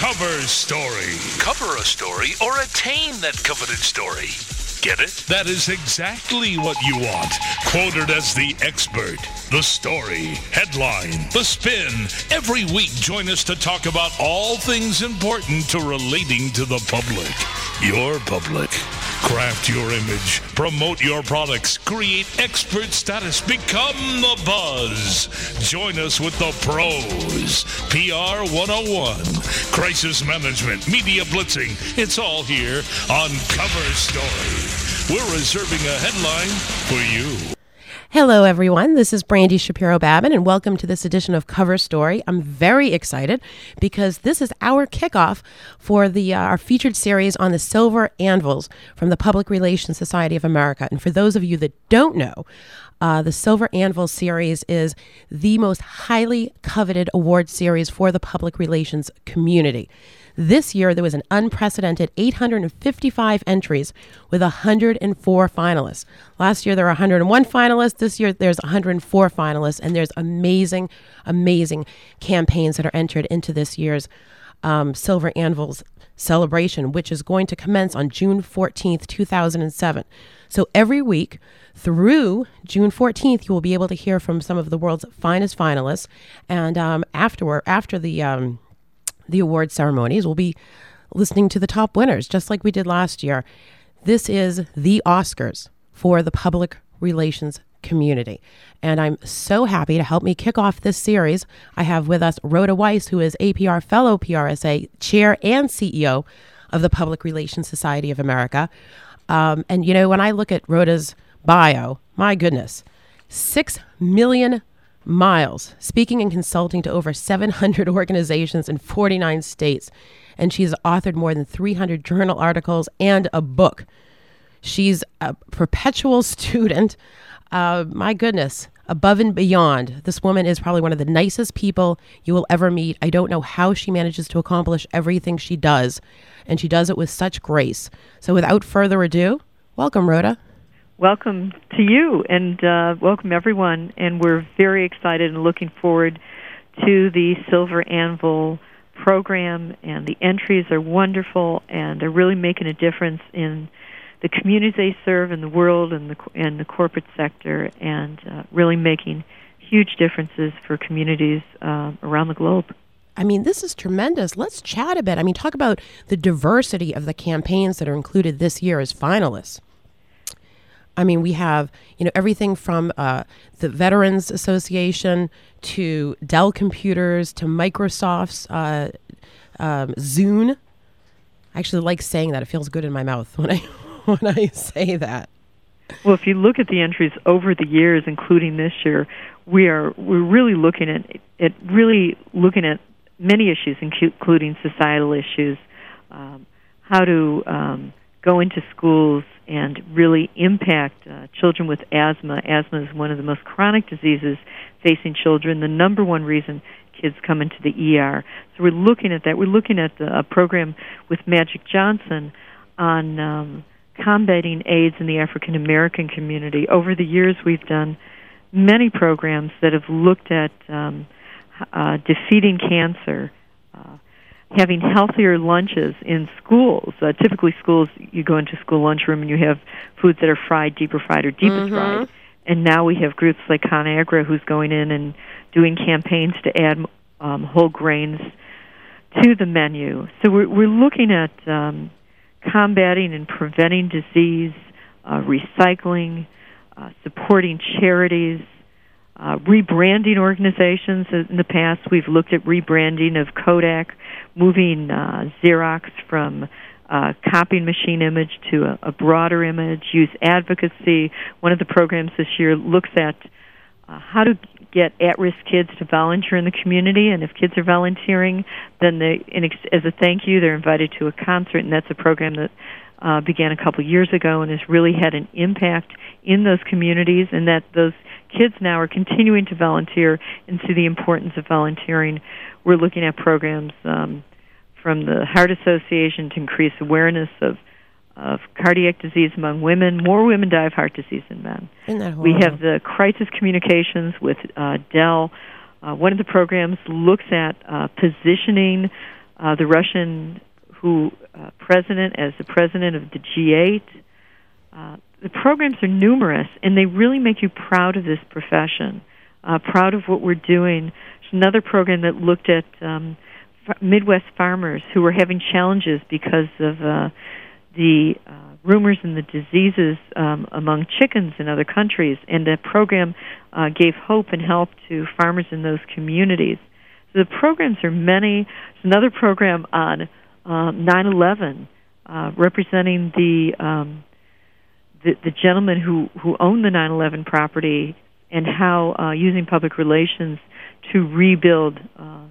[0.00, 1.18] cover story.
[1.38, 4.30] Cover a story or attain that coveted story.
[4.80, 5.10] Get it?
[5.28, 7.34] That is exactly what you want.
[7.66, 9.18] Quoted as the expert,
[9.50, 11.92] the story, headline, the spin.
[12.30, 17.28] Every week, join us to talk about all things important to relating to the public.
[17.82, 18.70] Your public.
[19.22, 25.28] Craft your image, promote your products, create expert status, become the buzz.
[25.60, 27.64] Join us with the pros.
[27.90, 29.16] PR 101,
[29.72, 31.76] crisis management, media blitzing.
[31.96, 35.14] It's all here on Cover Story.
[35.14, 36.48] We're reserving a headline
[36.88, 37.59] for you.
[38.12, 38.96] Hello, everyone.
[38.96, 42.24] This is Brandy Shapiro Babin, and welcome to this edition of Cover Story.
[42.26, 43.40] I'm very excited
[43.80, 45.42] because this is our kickoff
[45.78, 50.34] for the uh, our featured series on the silver anvils from the Public Relations Society
[50.34, 50.88] of America.
[50.90, 52.44] And for those of you that don't know,
[53.00, 54.96] uh, the Silver Anvil series is
[55.30, 59.88] the most highly coveted award series for the public relations community.
[60.36, 63.92] This year, there was an unprecedented 855 entries
[64.30, 66.04] with 104 finalists.
[66.38, 67.98] Last year, there were 101 finalists.
[67.98, 70.88] This year, there's 104 finalists, and there's amazing,
[71.26, 71.86] amazing
[72.20, 74.08] campaigns that are entered into this year's
[74.62, 75.82] um, Silver Anvils
[76.16, 80.04] celebration, which is going to commence on June 14th, 2007.
[80.48, 81.38] So every week
[81.74, 85.56] through June 14th, you will be able to hear from some of the world's finest
[85.56, 86.06] finalists.
[86.48, 88.58] And um, afterward, after the um,
[89.30, 90.54] the award ceremonies, we'll be
[91.14, 93.44] listening to the top winners, just like we did last year.
[94.04, 98.40] This is the Oscars for the public relations community.
[98.82, 101.46] And I'm so happy to help me kick off this series.
[101.76, 106.24] I have with us Rhoda Weiss, who is APR Fellow PRSA Chair and CEO
[106.70, 108.68] of the Public Relations Society of America.
[109.28, 111.14] Um, and, you know, when I look at Rhoda's
[111.44, 112.84] bio, my goodness,
[113.28, 114.62] six million
[115.04, 119.90] miles, speaking and consulting to over 700 organizations in 49 states.
[120.38, 123.86] And she's authored more than 300 journal articles and a book.
[124.60, 126.96] She's a perpetual student.
[127.52, 130.02] Uh, my goodness, above and beyond.
[130.04, 132.96] This woman is probably one of the nicest people you will ever meet.
[133.02, 136.00] I don't know how she manages to accomplish everything she does,
[136.46, 137.90] and she does it with such grace.
[138.20, 139.40] So, without further ado,
[139.76, 140.38] welcome, Rhoda
[141.00, 143.90] welcome to you and uh, welcome everyone.
[143.96, 146.20] And we're very excited and looking forward
[146.84, 148.58] to the Silver Anvil
[148.94, 149.74] program.
[149.82, 153.68] And the entries are wonderful and they're really making a difference in
[154.20, 158.42] the communities they serve in the world and the and the corporate sector, and uh,
[158.52, 159.24] really making
[159.58, 162.66] huge differences for communities uh, around the globe.
[163.16, 164.36] I mean, this is tremendous.
[164.36, 165.16] Let's chat a bit.
[165.16, 168.92] I mean, talk about the diversity of the campaigns that are included this year as
[168.92, 169.60] finalists.
[170.96, 173.24] I mean, we have you know everything from uh,
[173.58, 175.30] the Veterans Association
[175.62, 178.90] to Dell Computers to Microsoft's uh,
[179.58, 180.56] um, Zune.
[181.54, 183.56] I actually like saying that; it feels good in my mouth when I
[184.04, 185.28] when I say that.
[186.04, 189.06] Well, if you look at the entries over the years, including this year,
[189.46, 191.04] we are we're really looking at
[191.38, 192.80] at really looking at
[193.18, 195.58] many issues, including societal issues,
[196.10, 196.46] um,
[196.82, 197.92] how to um,
[198.22, 202.40] go into schools and really impact uh, children with asthma.
[202.44, 204.36] Asthma is one of the most chronic diseases
[204.82, 206.62] facing children, the number one reason
[207.00, 208.24] kids come into the ER.
[208.56, 209.38] So we're looking at that.
[209.38, 210.74] We're looking at the, a program
[211.08, 212.32] with Magic Johnson
[212.78, 213.64] on um,
[214.02, 216.66] combating AIDS in the African American community.
[216.68, 217.96] Over the years, we've done
[218.52, 221.06] many programs that have looked at um,
[221.72, 223.30] uh, defeating cancer.
[223.74, 223.96] Uh,
[224.50, 226.92] having healthier lunches in schools.
[227.00, 229.58] Uh, typically, schools you go into school lunchroom and you have
[230.00, 231.74] foods that are fried, deeper fried, or deepest mm-hmm.
[231.74, 232.08] fried.
[232.46, 235.14] And now we have groups like ConAgra who's going in and
[235.52, 236.78] doing campaigns to add
[237.20, 238.20] um, whole grains
[239.22, 240.06] to the menu.
[240.22, 241.90] So we're, we're looking at um,
[242.50, 244.54] combating and preventing disease,
[245.04, 246.26] uh, recycling,
[246.76, 248.40] uh, supporting charities,
[249.16, 251.06] uh, rebranding organizations.
[251.12, 253.94] In the past, we've looked at rebranding of Kodak,
[254.34, 256.48] moving uh, Xerox from
[256.88, 261.12] uh, copying machine image to a, a broader image, youth advocacy.
[261.40, 263.14] One of the programs this year looks at
[263.88, 264.38] uh, how to
[264.72, 268.44] get at-risk kids to volunteer in the community, and if kids are volunteering,
[268.80, 269.24] then they,
[269.72, 272.50] as a thank you, they're invited to a concert, and that's a program that
[273.02, 275.92] uh, began a couple years ago and has really had an impact
[276.22, 277.92] in those communities, and that those
[278.30, 282.20] kids now are continuing to volunteer and see the importance of volunteering.
[282.64, 284.24] We're looking at programs um,
[284.82, 287.56] from the Heart Association to increase awareness of
[288.16, 289.98] of cardiac disease among women.
[290.02, 291.70] More women die of heart disease than men.
[292.18, 295.30] we have the crisis communications with uh, Dell.
[295.82, 298.90] Uh, one of the programs looks at uh, positioning
[299.38, 300.40] uh, the Russian
[300.80, 303.82] who uh, president as the president of the G8.
[304.72, 309.02] Uh, the programs are numerous, and they really make you proud of this profession,
[309.44, 310.92] uh, proud of what we're doing.
[311.32, 313.16] Another program that looked at um,
[313.80, 317.08] Midwest farmers who were having challenges because of uh,
[317.76, 323.14] the uh, rumors and the diseases um, among chickens in other countries, and the program
[323.52, 326.58] uh, gave hope and help to farmers in those communities.
[327.12, 328.46] So the programs are many.
[328.74, 330.02] There's another program on
[330.44, 331.68] uh, 9/11,
[332.06, 334.04] uh, representing the, um,
[335.04, 337.96] the the gentleman who who owned the 9/11 property
[338.30, 340.38] and how uh, using public relations
[340.92, 342.24] to rebuild uh,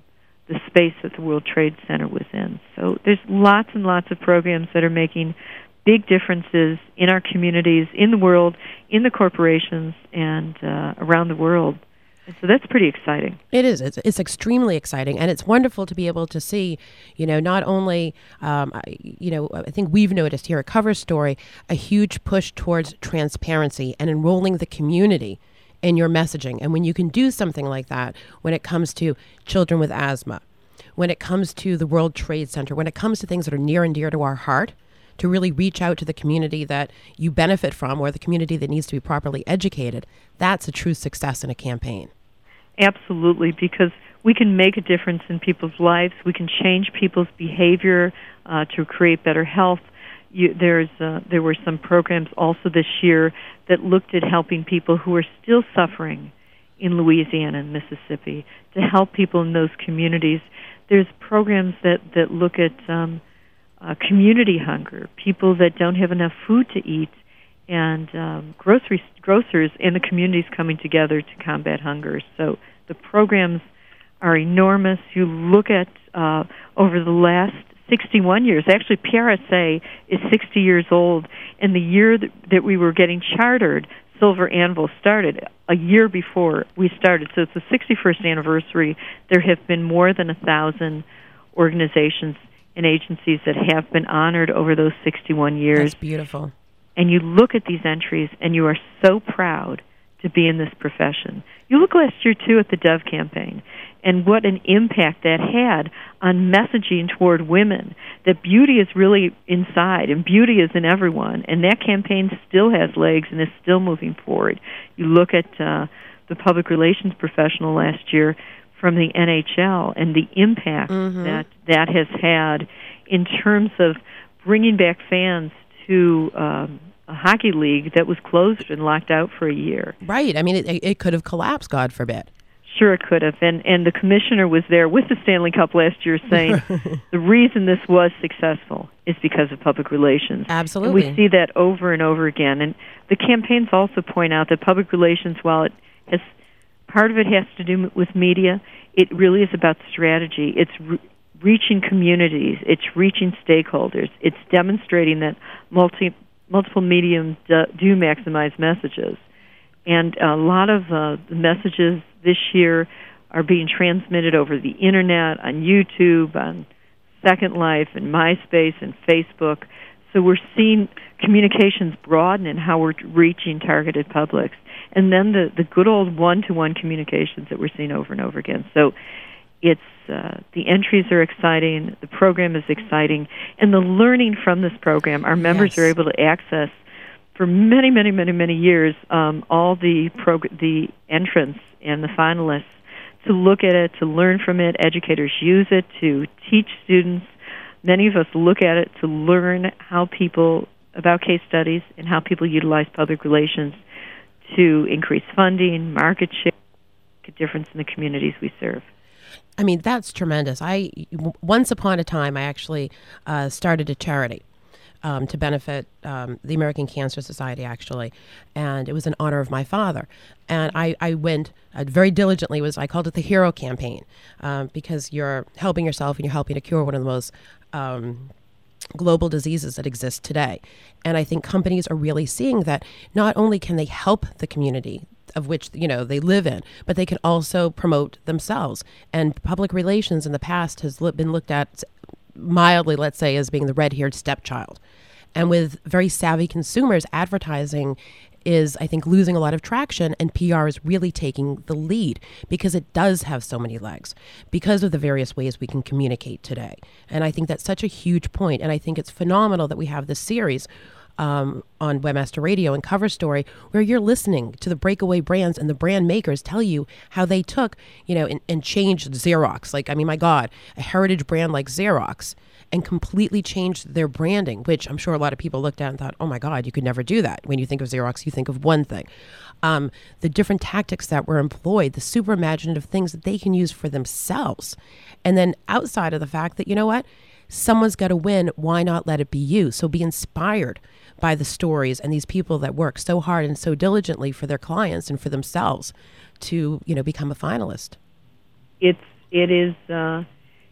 [0.48, 2.60] the space that the World Trade Center was in.
[2.76, 5.36] So there's lots and lots of programs that are making
[5.86, 8.58] big differences in our communities, in the world,
[8.90, 11.78] in the corporations, and uh, around the world.
[12.28, 13.40] And so that's pretty exciting.
[13.52, 13.82] It is.
[13.82, 16.78] It's, it's extremely exciting, and it's wonderful to be able to see.
[17.16, 21.40] You know, not only, um, you know, I think we've noticed here at Cover Story
[21.70, 25.40] a huge push towards transparency and enrolling the community
[25.82, 26.60] in your messaging.
[26.62, 29.16] And when you can do something like that, when it comes to
[29.46, 30.42] children with asthma,
[30.96, 33.58] when it comes to the World Trade Center, when it comes to things that are
[33.58, 34.74] near and dear to our heart,
[35.18, 38.70] to really reach out to the community that you benefit from or the community that
[38.70, 42.10] needs to be properly educated, that's a true success in a campaign.
[42.78, 43.92] Absolutely, because
[44.24, 46.14] we can make a difference in people's lives.
[46.26, 48.14] We can change people's behavior
[48.46, 49.82] uh, to create better health.
[50.32, 53.34] You, there's uh, there were some programs also this year
[53.68, 56.32] that looked at helping people who are still suffering
[56.80, 60.40] in Louisiana and Mississippi to help people in those communities.
[60.90, 63.22] There's programs that that look at um,
[63.82, 67.10] uh, community hunger, people that don't have enough food to eat,
[67.68, 72.22] and um, grocery grocers in the communities coming together to combat hunger.
[72.38, 73.62] So the programs
[74.22, 75.00] are enormous.
[75.14, 76.44] You look at uh,
[76.76, 77.56] over the last
[77.90, 78.64] 61 years.
[78.68, 81.28] Actually, PRSA is 60 years old,
[81.60, 83.88] and the year that, that we were getting chartered,
[84.20, 87.30] Silver Anvil started a year before we started.
[87.36, 88.98] So it's the 61st anniversary.
[89.30, 91.04] There have been more than a thousand
[91.56, 92.36] organizations
[92.76, 95.92] and agencies that have been honored over those 61 years.
[95.92, 96.52] That's beautiful.
[96.96, 99.82] And you look at these entries and you are so proud
[100.22, 101.44] to be in this profession.
[101.70, 103.64] You look last year too at the Dove campaign
[104.04, 105.92] and what an impact that had
[106.22, 111.64] on messaging toward women that beauty is really inside and beauty is in everyone and
[111.64, 114.60] that campaign still has legs and is still moving forward.
[114.96, 115.88] You look at uh,
[116.28, 118.36] the public relations professional last year
[118.80, 121.24] from the NHL and the impact mm-hmm.
[121.24, 122.68] that that has had
[123.08, 123.98] in terms of
[124.46, 125.52] bringing back fans
[125.88, 129.96] to um, a hockey league that was closed and locked out for a year.
[130.06, 130.38] Right.
[130.38, 132.32] I mean, it, it could have collapsed, God forbid.
[132.80, 133.36] Sure, it could have.
[133.42, 136.62] And and the commissioner was there with the Stanley Cup last year, saying
[137.12, 140.46] the reason this was successful is because of public relations.
[140.48, 141.06] Absolutely.
[141.06, 142.62] And we see that over and over again.
[142.62, 142.74] And
[143.10, 145.74] the campaigns also point out that public relations, while it
[146.08, 146.22] has
[146.88, 148.62] part of it has to do with media.
[148.94, 150.54] It really is about strategy.
[150.56, 151.00] It's re-
[151.42, 152.58] reaching communities.
[152.62, 154.10] It's reaching stakeholders.
[154.22, 155.36] It's demonstrating that
[155.70, 156.16] multi
[156.50, 159.18] multiple mediums do, do maximize messages.
[159.86, 162.88] And a lot of uh, the messages this year
[163.32, 166.66] are being transmitted over the internet, on YouTube, on
[167.26, 169.64] Second Life, and MySpace, and Facebook.
[170.14, 170.90] So we're seeing
[171.20, 174.56] communications broaden in how we're reaching targeted publics
[174.92, 178.22] and then the the good old one to one communications that we're seeing over and
[178.22, 178.66] over again.
[178.74, 178.94] So
[179.62, 183.28] it's uh, the entries are exciting, the program is exciting,
[183.60, 185.80] and the learning from this program, our members yes.
[185.80, 186.70] are able to access
[187.40, 192.66] for many, many, many, many years um, all the prog- the entrants and the finalists
[193.26, 194.76] to look at it, to learn from it.
[194.78, 197.26] Educators use it to teach students.
[197.82, 202.20] Many of us look at it to learn how people about case studies and how
[202.20, 203.74] people utilize public relations
[204.58, 206.52] to increase funding, market share,
[207.22, 208.84] make a difference in the communities we serve.
[209.58, 210.62] I mean, that's tremendous.
[210.62, 210.92] I
[211.42, 212.92] once upon a time, I actually
[213.26, 214.44] uh, started a charity.
[215.02, 218.12] Um, to benefit um, the American Cancer Society, actually,
[218.54, 220.10] and it was in honor of my father.
[220.50, 222.60] And I, I went uh, very diligently.
[222.60, 224.04] Was I called it the Hero Campaign
[224.42, 227.32] um, because you're helping yourself and you're helping to cure one of the most
[227.72, 228.32] um,
[228.96, 230.62] global diseases that exist today.
[231.06, 232.84] And I think companies are really seeing that
[233.16, 236.96] not only can they help the community of which you know they live in, but
[236.96, 238.84] they can also promote themselves.
[239.14, 241.84] And public relations in the past has been looked at
[242.42, 244.80] mildly, let's say, as being the red-haired stepchild.
[245.36, 247.98] And with very savvy consumers, advertising
[248.46, 252.20] is, I think, losing a lot of traction, and PR is really taking the lead
[252.48, 254.16] because it does have so many legs
[254.50, 256.76] because of the various ways we can communicate today.
[257.10, 259.88] And I think that's such a huge point, and I think it's phenomenal that we
[259.88, 260.68] have this series.
[261.20, 265.70] Um, on Webmaster Radio and Cover Story, where you're listening to the breakaway brands and
[265.70, 269.74] the brand makers tell you how they took, you know, and, and changed Xerox.
[269.74, 272.36] Like, I mean, my God, a heritage brand like Xerox
[272.72, 275.98] and completely changed their branding, which I'm sure a lot of people looked at and
[275.98, 277.42] thought, oh my God, you could never do that.
[277.46, 279.08] When you think of Xerox, you think of one thing.
[279.62, 283.72] Um, the different tactics that were employed, the super imaginative things that they can use
[283.72, 284.78] for themselves.
[285.26, 287.06] And then outside of the fact that, you know what?
[287.50, 288.52] Someone's got to win.
[288.56, 289.72] Why not let it be you?
[289.72, 290.80] So be inspired
[291.20, 294.58] by the stories and these people that work so hard and so diligently for their
[294.58, 295.92] clients and for themselves
[296.42, 297.98] to, you know, become a finalist.
[298.80, 299.00] It's,
[299.32, 300.24] it is, uh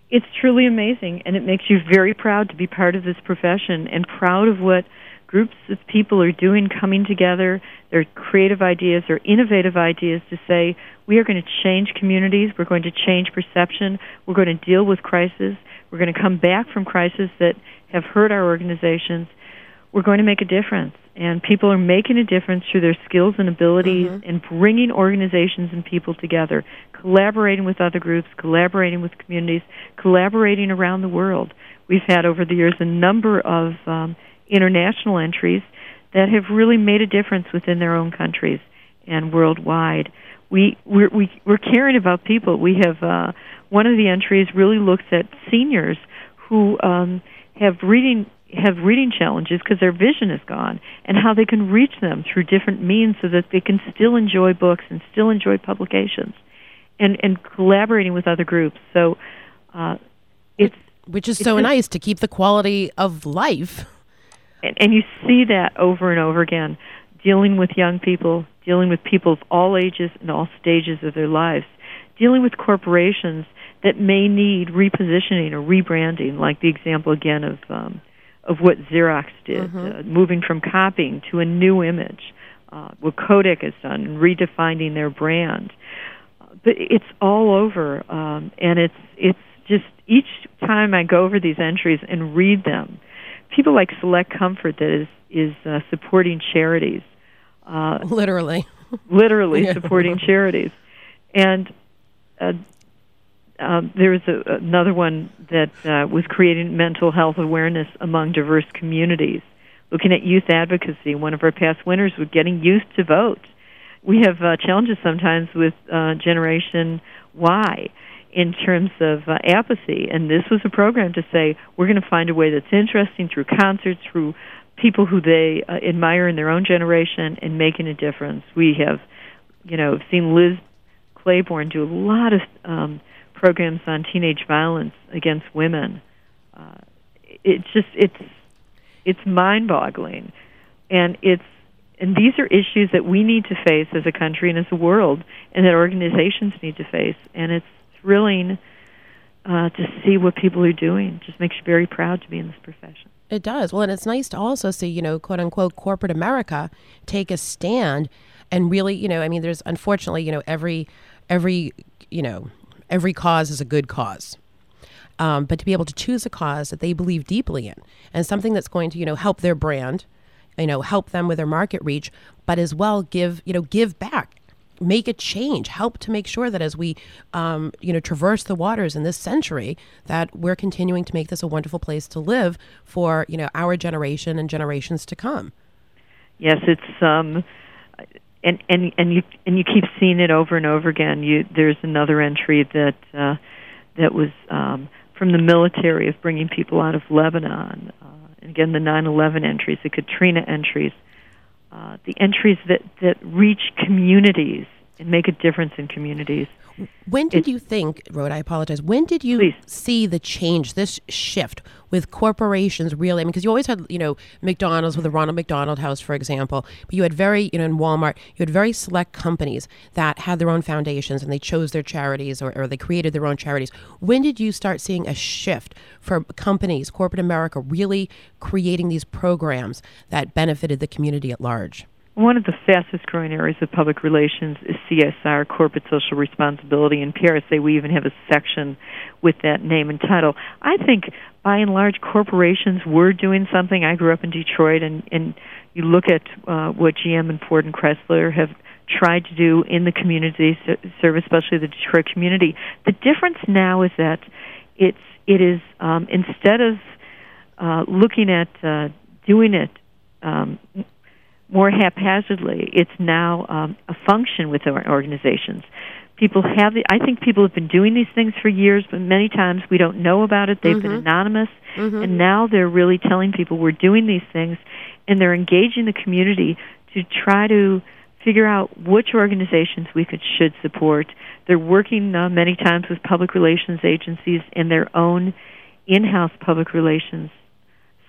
[0.10, 3.90] it's truly amazing, and it makes you very proud to be part of this profession
[3.90, 4.86] and proud of what
[5.28, 10.78] groups of people are doing, coming together, their creative ideas, their innovative ideas to say,
[11.06, 14.86] we are going to change communities, we're going to change perception, we're going to deal
[14.86, 15.58] with crisis,
[15.92, 17.56] we're going to come back from crises that
[17.92, 19.28] have hurt our organizations,
[19.92, 20.94] we're going to make a difference.
[21.16, 24.30] And people are making a difference through their skills and abilities mm-hmm.
[24.30, 26.64] and bringing organizations and people together,
[26.94, 29.64] collaborating with other groups, collaborating with communities,
[29.96, 31.54] collaborating around the world.
[31.88, 34.16] We've had over the years a number of um,
[34.48, 35.64] international entries
[36.14, 38.60] that have really made a difference within their own countries
[39.08, 40.12] and worldwide.
[40.50, 42.58] We we're, we, we're caring about people.
[42.58, 43.34] We have uh,
[43.70, 45.98] one of the entries really looks at seniors
[46.48, 47.22] who um,
[47.56, 51.94] have reading have reading challenges because their vision is gone and how they can reach
[52.00, 56.34] them through different means so that they can still enjoy books and still enjoy publications
[57.00, 59.18] and and collaborating with other groups so
[59.74, 59.98] uh,
[60.58, 60.76] it's
[61.08, 63.86] which is it's so nice to keep the quality of life
[64.64, 66.78] and, and you see that over and over again
[67.24, 71.28] dealing with young people dealing with people of all ages and all stages of their
[71.28, 71.66] lives
[72.20, 73.46] dealing with corporations
[73.84, 78.02] that may need repositioning or rebranding like the example again of um,
[78.44, 79.78] of what Xerox did, mm-hmm.
[79.78, 82.22] uh, moving from copying to a new image.
[82.72, 85.72] Uh, what Kodak has done, and redefining their brand.
[86.66, 90.26] But it's all over, um, and it's it's just each
[90.60, 93.00] time I go over these entries and read them,
[93.56, 97.02] people like Select Comfort that is is uh, supporting charities.
[97.68, 98.66] Uh, literally.
[99.12, 99.74] literally yeah.
[99.74, 100.72] supporting charities,
[101.34, 101.74] and
[102.40, 102.54] uh,
[103.60, 108.66] um, there was a, another one that uh, was creating mental health awareness among diverse
[108.74, 109.42] communities,
[109.92, 111.16] looking at youth advocacy.
[111.16, 113.42] One of our past winners was getting youth to vote.
[114.04, 117.02] We have uh, challenges sometimes with uh, Generation
[117.34, 117.90] Y
[118.32, 122.08] in terms of uh, apathy, and this was a program to say we're going to
[122.08, 124.36] find a way that's interesting through concerts, through
[124.78, 128.44] people who they uh, admire in their own generation, and making a difference.
[128.56, 129.00] We have,
[129.64, 130.58] you know, seen Liz
[131.16, 133.02] Claiborne do a lot of um,
[133.34, 136.02] programs on teenage violence against women.
[136.54, 136.78] Uh,
[137.44, 138.32] it's just it's
[139.06, 140.32] it's mind-boggling,
[140.90, 141.44] and it's
[142.00, 144.76] and these are issues that we need to face as a country and as a
[144.76, 147.16] world, and that organizations need to face.
[147.34, 147.66] And it's
[148.02, 148.58] thrilling
[149.46, 151.16] uh, to see what people are doing.
[151.16, 153.10] It just makes you very proud to be in this profession.
[153.30, 153.74] It does.
[153.74, 156.70] Well, and it's nice to also see, you know, quote unquote, corporate America
[157.06, 158.10] take a stand
[158.52, 160.88] and really, you know, I mean, there's unfortunately, you know, every
[161.30, 161.74] every
[162.10, 162.50] you know
[162.90, 164.38] every cause is a good cause.
[165.20, 167.76] Um, but to be able to choose a cause that they believe deeply in
[168.14, 170.06] and something that's going to you know help their brand
[170.60, 172.12] you know help them with their market reach
[172.46, 174.37] but as well give you know give back
[174.80, 176.96] make a change help to make sure that as we
[177.34, 181.44] um, you know traverse the waters in this century that we're continuing to make this
[181.44, 185.52] a wonderful place to live for you know our generation and generations to come
[186.40, 187.44] yes it's um
[188.44, 191.24] and and and you and you keep seeing it over and over again.
[191.24, 193.36] You there's another entry that uh,
[193.98, 197.92] that was um, from the military of bringing people out of Lebanon.
[198.02, 198.06] Uh,
[198.42, 200.94] and again, the 9/11 entries, the Katrina entries,
[201.72, 204.66] uh, the entries that that reach communities
[205.00, 206.48] and make a difference in communities.
[207.10, 209.56] When did you think, Rhoda, I apologize, when did you please.
[209.66, 213.22] see the change, this shift with corporations really?
[213.22, 216.14] I mean, because you always had, you know, McDonald's with the Ronald McDonald House, for
[216.14, 220.20] example, but you had very, you know, in Walmart, you had very select companies that
[220.20, 223.38] had their own foundations and they chose their charities or, or they created their own
[223.38, 223.72] charities.
[224.00, 229.82] When did you start seeing a shift for companies, corporate America, really creating these programs
[230.10, 231.86] that benefited the community at large?
[232.18, 237.00] One of the fastest growing areas of public relations is CSR, corporate social responsibility.
[237.04, 238.76] In PRSA, we even have a section
[239.22, 240.34] with that name and title.
[240.60, 241.04] I think
[241.44, 243.86] by and large, corporations were doing something.
[243.86, 245.36] I grew up in Detroit, and, and
[245.76, 248.50] you look at uh, what GM and Ford and Chrysler have
[248.90, 250.58] tried to do in the community,
[251.00, 252.56] serve especially the Detroit community.
[252.88, 254.22] The difference now is that
[254.76, 254.98] it's
[255.28, 256.78] it is um, instead of
[257.60, 258.90] uh, looking at uh,
[259.28, 259.70] doing it
[260.24, 260.58] um,
[261.50, 262.70] more haphazardly.
[262.74, 265.64] It's now um, a function with our organizations.
[266.18, 266.84] People have the.
[266.90, 270.02] I think people have been doing these things for years, but many times we don't
[270.02, 270.60] know about it.
[270.62, 270.82] They've mm-hmm.
[270.82, 272.02] been anonymous, mm-hmm.
[272.02, 274.58] and now they're really telling people we're doing these things,
[275.08, 276.58] and they're engaging the community
[276.96, 277.82] to try to
[278.26, 281.06] figure out which organizations we could should support.
[281.48, 285.36] They're working uh, many times with public relations agencies and their own
[285.86, 287.30] in-house public relations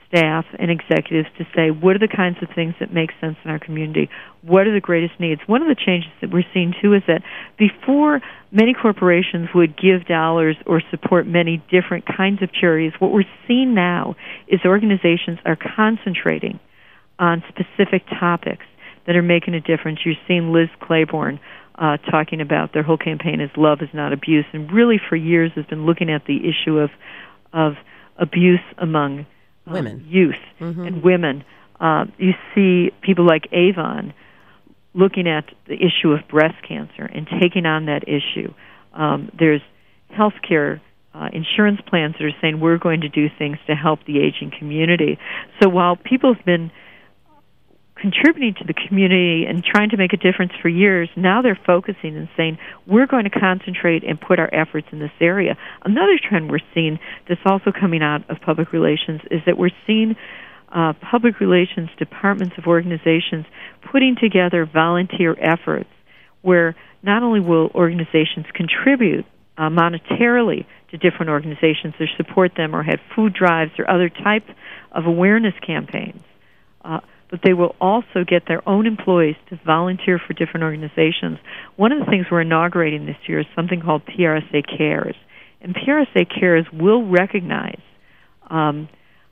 [0.09, 3.51] staff and executives to say what are the kinds of things that make sense in
[3.51, 4.09] our community?
[4.43, 5.41] What are the greatest needs?
[5.47, 7.23] One of the changes that we're seeing too is that
[7.59, 13.29] before many corporations would give dollars or support many different kinds of charities what we're
[13.47, 14.17] seeing now
[14.49, 16.59] is organizations are concentrating
[17.19, 18.65] on specific topics
[19.07, 20.01] that are making a difference.
[20.05, 21.41] You're seeing liz claiborne
[21.75, 25.53] uh, talking about their whole campaign is love is not abuse and really for years
[25.55, 26.91] has been looking at the issue of
[27.53, 27.75] of
[28.19, 29.27] abuse among
[29.71, 30.83] women, uh, youth, mm-hmm.
[30.83, 31.45] and women.
[31.81, 34.13] Uh, you see people like Avon
[34.95, 38.53] looking at the issue of breast cancer and taking on that issue.
[38.95, 39.61] Um, there's
[40.11, 40.81] healthcare
[41.15, 44.53] uh, insurance plans that are saying we're going to do things to help the aging
[44.59, 45.19] community.
[45.63, 46.71] So while people have been
[48.01, 52.17] contributing to the community and trying to make a difference for years, now they're focusing
[52.17, 55.57] and saying, we're going to concentrate and put our efforts in this area.
[55.85, 60.17] Another trend we're seeing that's also coming out of public relations is that we're seeing
[60.71, 63.47] uh, public relations departments of organizations
[63.91, 65.89] putting together volunteer efforts
[66.43, 69.25] where not only will organizations contribute
[69.57, 74.45] uh, monetarily to different organizations or support them or have food drives or other type
[74.93, 76.23] of awareness campaigns,
[76.85, 77.01] uh,
[77.31, 81.39] but they will also get their own employees to volunteer for different organizations.
[81.77, 85.17] One of the things we're inaugurating this year is something called PRSA Cares.
[85.61, 87.81] And PRSA Cares will recognize
[88.49, 88.89] um,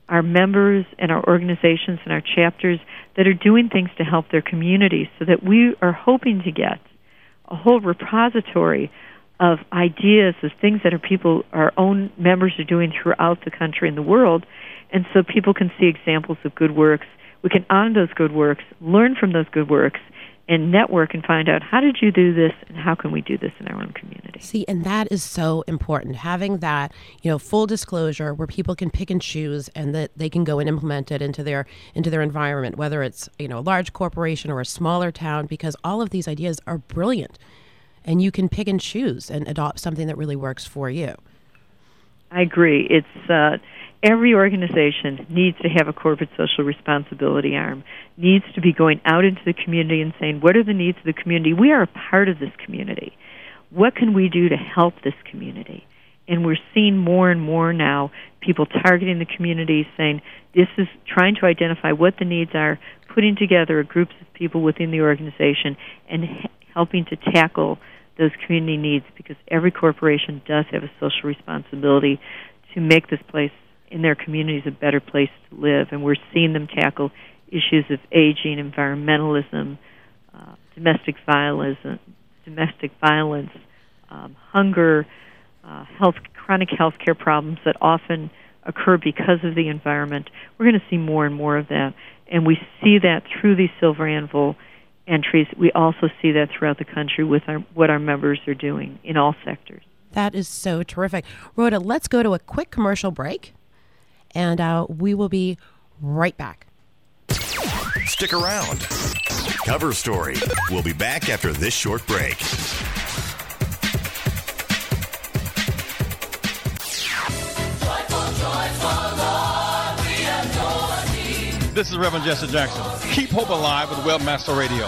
[0.09, 2.79] our members and our organizations and our chapters
[3.15, 6.79] that are doing things to help their communities so that we are hoping to get
[7.47, 8.91] a whole repository
[9.39, 13.87] of ideas of things that our people our own members are doing throughout the country
[13.87, 14.45] and the world
[14.91, 17.05] and so people can see examples of good works
[17.47, 20.01] we can honor those good works, learn from those good works,
[20.49, 23.37] and network and find out how did you do this and how can we do
[23.37, 24.39] this in our own community.
[24.41, 26.17] See, and that is so important.
[26.17, 30.29] Having that, you know, full disclosure where people can pick and choose and that they
[30.29, 33.61] can go and implement it into their into their environment, whether it's, you know, a
[33.61, 37.39] large corporation or a smaller town because all of these ideas are brilliant.
[38.03, 41.15] And you can pick and choose and adopt something that really works for you.
[42.31, 42.87] I agree.
[42.89, 43.57] It's uh
[44.03, 47.83] every organization needs to have a corporate social responsibility arm,
[48.15, 51.05] needs to be going out into the community and saying, what are the needs of
[51.05, 51.53] the community?
[51.53, 53.13] We are a part of this community.
[53.69, 55.85] What can we do to help this community?
[56.27, 60.21] And we're seeing more and more now people targeting the community saying,
[60.53, 62.79] this is trying to identify what the needs are,
[63.13, 65.77] putting together groups of people within the organization,
[66.09, 66.25] and
[66.73, 67.77] helping to tackle
[68.17, 72.19] those community needs because every corporation does have a social responsibility
[72.73, 73.51] to make this place
[73.89, 75.87] in their communities a better place to live.
[75.91, 77.11] And we're seeing them tackle
[77.47, 79.77] issues of aging, environmentalism,
[80.33, 81.77] uh, domestic violence,
[82.45, 83.51] domestic violence,
[84.09, 85.05] um, hunger,
[85.63, 88.29] uh, health, chronic health care problems that often
[88.63, 90.29] occur because of the environment.
[90.57, 91.93] We're going to see more and more of that,
[92.29, 94.55] and we see that through these Silver Anvil
[95.07, 95.47] entries.
[95.57, 99.15] We also see that throughout the country with our, what our members are doing in
[99.17, 99.83] all sectors.
[100.11, 101.25] That is so terrific.
[101.55, 103.53] Rhoda, let's go to a quick commercial break
[104.37, 105.57] and uh, we will be
[105.99, 106.67] right back.
[108.05, 108.79] Stick around.
[109.65, 110.35] Cover Story.
[110.69, 112.37] We'll be back after this short break.
[121.73, 122.83] This is Reverend Jesse Jackson.
[123.11, 124.87] Keep hope alive with Webmaster Radio.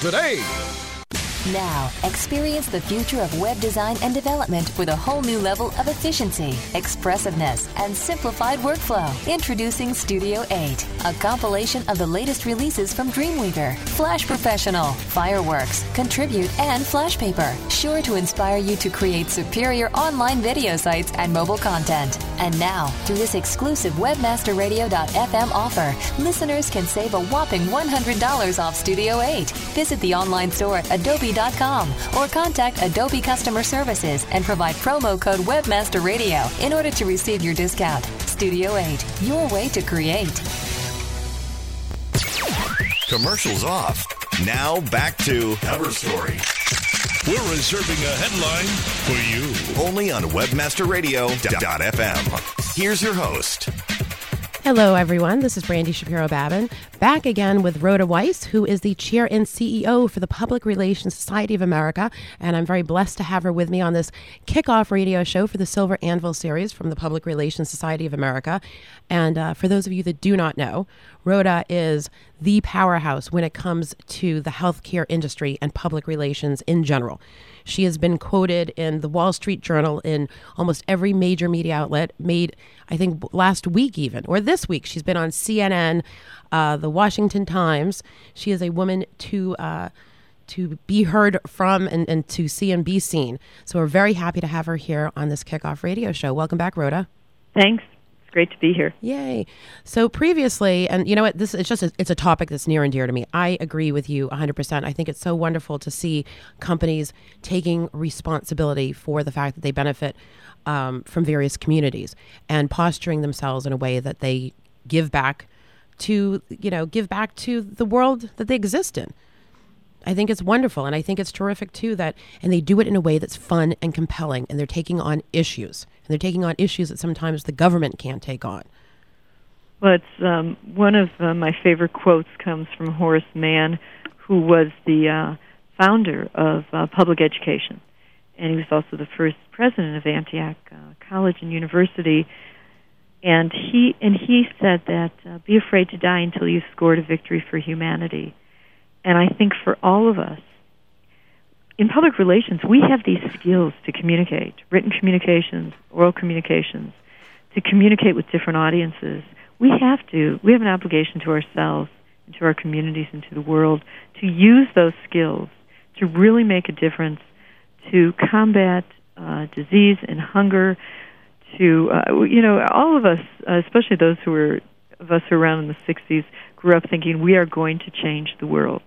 [0.00, 0.85] today.
[1.52, 5.86] Now, experience the future of web design and development with a whole new level of
[5.86, 9.08] efficiency, expressiveness, and simplified workflow.
[9.32, 16.50] Introducing Studio 8, a compilation of the latest releases from Dreamweaver, Flash Professional, Fireworks, Contribute,
[16.58, 17.54] and Flashpaper.
[17.70, 22.18] Sure to inspire you to create superior online video sites and mobile content.
[22.40, 29.20] And now, through this exclusive WebmasterRadio.fm offer, listeners can save a whopping $100 off Studio
[29.20, 29.48] 8.
[29.76, 30.86] Visit the online store at
[31.36, 37.04] Adobe or contact Adobe Customer Services and provide promo code Webmaster Radio in order to
[37.04, 38.06] receive your discount.
[38.26, 40.40] Studio 8, your way to create.
[43.08, 44.06] Commercials off.
[44.44, 46.38] Now back to Cover Story.
[47.26, 48.66] We're reserving a headline
[49.04, 49.52] for you.
[49.86, 52.76] Only on WebmasterRadio.fm.
[52.76, 53.68] Here's your host,
[54.66, 55.38] Hello, everyone.
[55.38, 59.46] This is Brandy Shapiro Babin, back again with Rhoda Weiss, who is the chair and
[59.46, 62.10] CEO for the Public Relations Society of America.
[62.40, 64.10] And I'm very blessed to have her with me on this
[64.48, 68.60] kickoff radio show for the Silver Anvil series from the Public Relations Society of America.
[69.08, 70.88] And uh, for those of you that do not know,
[71.22, 76.82] Rhoda is the powerhouse when it comes to the healthcare industry and public relations in
[76.82, 77.20] general.
[77.66, 82.12] She has been quoted in the Wall Street Journal in almost every major media outlet,
[82.18, 82.56] made,
[82.88, 84.86] I think, last week even, or this week.
[84.86, 86.02] She's been on CNN,
[86.52, 88.02] uh, the Washington Times.
[88.32, 89.56] She is a woman to.
[89.56, 89.88] Uh,
[90.48, 93.40] to be heard from and, and to see and be seen.
[93.64, 96.32] So we're very happy to have her here on this kickoff radio show.
[96.32, 97.08] Welcome back, Rhoda.
[97.52, 97.82] Thanks
[98.36, 98.92] great to be here.
[99.00, 99.46] Yay.
[99.84, 102.84] So previously, and you know what, this is just, a, it's a topic that's near
[102.84, 103.24] and dear to me.
[103.32, 104.84] I agree with you 100%.
[104.84, 106.26] I think it's so wonderful to see
[106.60, 110.16] companies taking responsibility for the fact that they benefit
[110.66, 112.14] um, from various communities
[112.46, 114.52] and posturing themselves in a way that they
[114.86, 115.46] give back
[116.00, 119.14] to, you know, give back to the world that they exist in.
[120.06, 120.86] I think it's wonderful.
[120.86, 123.36] And I think it's terrific too that, and they do it in a way that's
[123.36, 127.44] fun and compelling and they're taking on issues and they're taking on issues that sometimes
[127.44, 128.62] the government can't take on.
[129.80, 133.78] Well, it's um, one of uh, my favorite quotes comes from Horace Mann,
[134.16, 135.36] who was the uh,
[135.78, 137.80] founder of uh, public education,
[138.38, 140.76] and he was also the first president of Antioch uh,
[141.08, 142.26] College and University.
[143.22, 147.02] And he and he said that uh, be afraid to die until you've scored a
[147.02, 148.34] victory for humanity.
[149.06, 150.40] And I think for all of us,
[151.78, 156.92] in public relations, we have these skills to communicate written communications, oral communications,
[157.54, 159.22] to communicate with different audiences.
[159.60, 161.88] We have to, we have an obligation to ourselves
[162.26, 163.84] and to our communities and to the world
[164.20, 165.48] to use those skills
[165.98, 167.20] to really make a difference
[167.92, 168.84] to combat
[169.16, 170.76] uh, disease and hunger.
[171.58, 174.60] To uh, you know, all of us, uh, especially those who were
[174.98, 176.24] of us who were around in the '60s,
[176.56, 178.82] grew up thinking we are going to change the world.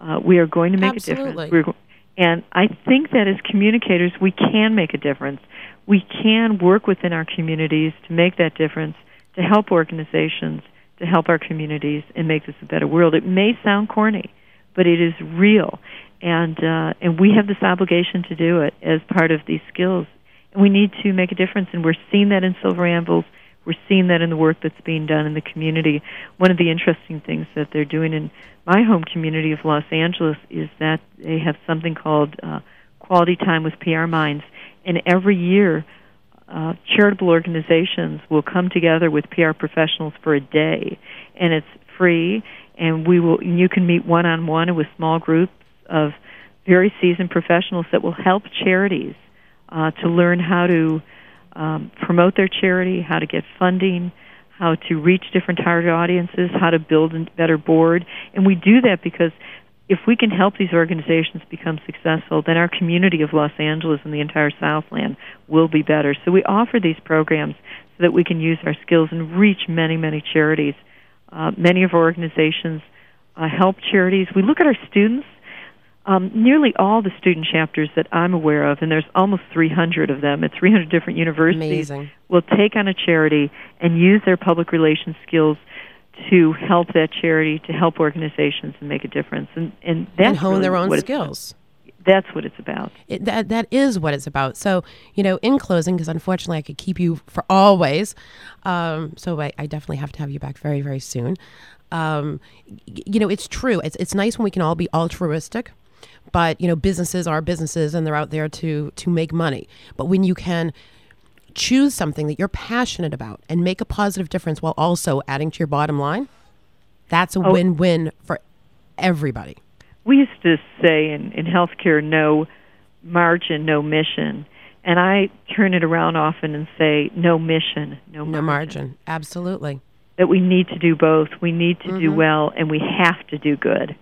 [0.00, 1.44] Uh, we are going to make Absolutely.
[1.44, 1.76] a difference.
[2.16, 5.40] And I think that as communicators, we can make a difference.
[5.86, 8.96] We can work within our communities to make that difference,
[9.36, 10.62] to help organizations,
[10.98, 13.14] to help our communities, and make this a better world.
[13.14, 14.32] It may sound corny,
[14.74, 15.78] but it is real,
[16.20, 20.06] and uh, and we have this obligation to do it as part of these skills.
[20.52, 23.24] And we need to make a difference, and we're seeing that in Silver Anvils.
[23.64, 26.02] We're seeing that in the work that's being done in the community.
[26.38, 28.30] One of the interesting things that they're doing in
[28.66, 32.60] my home community of Los Angeles is that they have something called uh,
[32.98, 34.44] Quality Time with PR Minds,
[34.84, 35.84] and every year
[36.48, 40.98] uh, charitable organizations will come together with PR professionals for a day,
[41.36, 42.42] and it's free.
[42.76, 43.42] And we will.
[43.42, 45.52] You can meet one on one with small groups
[45.86, 46.12] of
[46.66, 49.14] very seasoned professionals that will help charities
[49.68, 51.02] uh, to learn how to
[51.52, 54.12] um, promote their charity, how to get funding,
[54.58, 58.04] how to reach different target audiences, how to build a better board.
[58.34, 59.32] And we do that because
[59.88, 64.14] if we can help these organizations become successful, then our community of Los Angeles and
[64.14, 65.16] the entire Southland
[65.48, 66.14] will be better.
[66.24, 67.54] So we offer these programs
[67.96, 70.74] so that we can use our skills and reach many, many charities.
[71.32, 72.82] Uh, many of our organizations
[73.36, 74.28] uh, help charities.
[74.34, 75.26] We look at our students
[76.10, 80.20] um, nearly all the student chapters that I'm aware of, and there's almost 300 of
[80.20, 82.10] them at 300 different universities, Amazing.
[82.28, 85.56] will take on a charity and use their public relations skills
[86.28, 90.36] to help that charity, to help organizations and make a difference, and and that's and
[90.38, 91.54] hone really their own what it's- skills.
[92.06, 92.92] That's what it's about.
[93.08, 94.56] It, that that is what it's about.
[94.56, 94.82] So
[95.14, 98.14] you know, in closing, because unfortunately I could keep you for always,
[98.64, 101.36] um, so I, I definitely have to have you back very very soon.
[101.92, 102.40] Um,
[102.86, 103.80] you know, it's true.
[103.80, 105.72] It's it's nice when we can all be altruistic,
[106.32, 109.68] but you know, businesses are businesses and they're out there to to make money.
[109.96, 110.72] But when you can
[111.54, 115.58] choose something that you're passionate about and make a positive difference while also adding to
[115.58, 116.28] your bottom line,
[117.08, 117.52] that's a Oh.
[117.52, 118.38] win-win for
[118.98, 119.56] everybody.
[120.04, 122.46] we used to say in, in healthcare no
[123.02, 124.46] margin, no mission.
[124.84, 128.32] And I turn it around often and say no mission, no margin.
[128.32, 128.98] No margin.
[129.06, 129.80] Absolutely.
[130.16, 131.28] That we need to do both.
[131.40, 132.00] We need to Mm-hmm.
[132.00, 133.94] do well and we have to do good.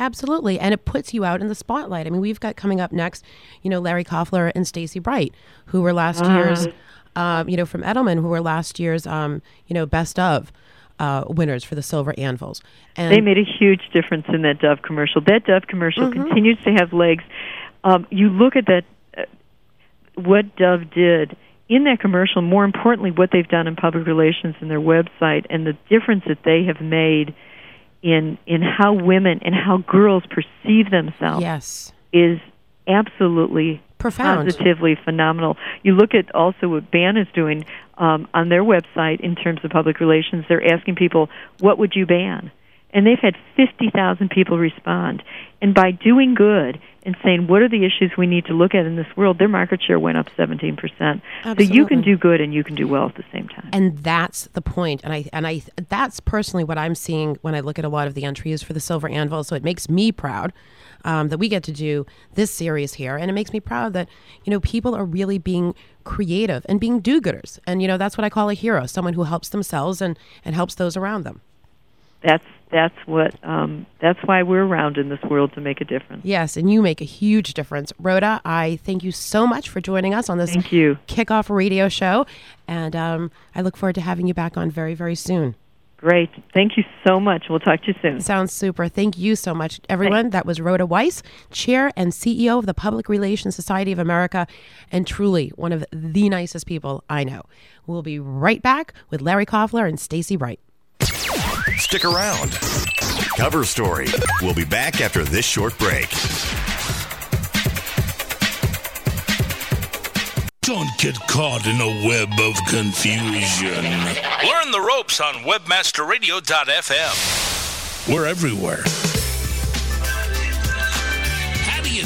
[0.00, 0.58] Absolutely.
[0.58, 2.06] And it puts you out in the spotlight.
[2.06, 3.22] I mean, we've got coming up next,
[3.62, 5.34] you know, Larry Koffler and Stacy Bright,
[5.66, 6.66] who were last year's,
[7.14, 10.50] um, you know, from Edelman, who were last year's, um, you know, best of
[10.98, 12.62] uh, winners for the Silver Anvils.
[12.96, 15.20] And They made a huge difference in that Dove commercial.
[15.20, 16.22] That Dove commercial Mm-hmm.
[16.22, 17.22] continues to have legs.
[17.84, 18.84] Um, you look at that,
[19.16, 19.22] uh,
[20.14, 21.36] what Dove did
[21.68, 22.42] in that commercial.
[22.42, 26.38] More importantly, what they've done in public relations and their website, and the difference that
[26.44, 27.34] they have made
[28.02, 32.38] in in how women and how girls perceive themselves yes, is
[32.86, 34.46] absolutely Profound.
[34.46, 35.56] positively phenomenal.
[35.82, 37.64] You look at also what BAN is doing
[37.98, 40.44] um, on their website in terms of public relations.
[40.48, 42.50] They're asking people, "What would you ban?"
[42.92, 45.22] And they've had fifty thousand people respond.
[45.62, 48.86] And by doing good and saying, "What are the issues we need to look at
[48.86, 51.22] in this world?" Their market share went up seventeen percent.
[51.44, 53.68] So you can do good and you can do well at the same time.
[53.72, 55.02] and that's the point.
[55.04, 58.06] And I and I that's personally what I'm seeing when I look at a lot
[58.06, 59.44] of the entries for the Silver Anvil.
[59.44, 60.52] So it makes me proud
[61.04, 64.08] um, that we get to do this series here, and it makes me proud that
[64.44, 65.74] you know people are really being
[66.04, 67.58] creative and being do-gooders.
[67.66, 70.54] And you know that's what I call a hero, someone who helps themselves and and
[70.54, 71.42] helps those around them.
[72.22, 76.24] That's that's what um, that's why we're around in this world to make a difference.
[76.24, 77.92] Yes, and you make a huge difference.
[77.98, 80.98] Rhoda, I thank you so much for joining us on this Thank you.
[81.08, 82.26] kickoff radio show.
[82.68, 85.56] And um, I look forward to having you back on very, very soon.
[85.96, 86.30] Great.
[86.54, 87.46] Thank you so much.
[87.50, 88.20] We'll talk to you soon.
[88.20, 88.88] Sounds super.
[88.88, 90.30] Thank you so much, everyone.
[90.30, 94.46] That was Rhoda Weiss, Chair and CEO of the Public Relations Society of America,
[94.90, 97.42] and truly one of the nicest people I know.
[97.86, 100.60] We'll be right back with Larry Koffler and Stacy Bright.
[101.78, 102.52] Stick around.
[103.36, 104.06] Cover story.
[104.42, 106.08] We'll be back after this short break.
[110.62, 113.82] Don't get caught in a web of confusion.
[114.46, 118.14] Learn the ropes on webmasterradio.fm.
[118.14, 118.84] We're everywhere.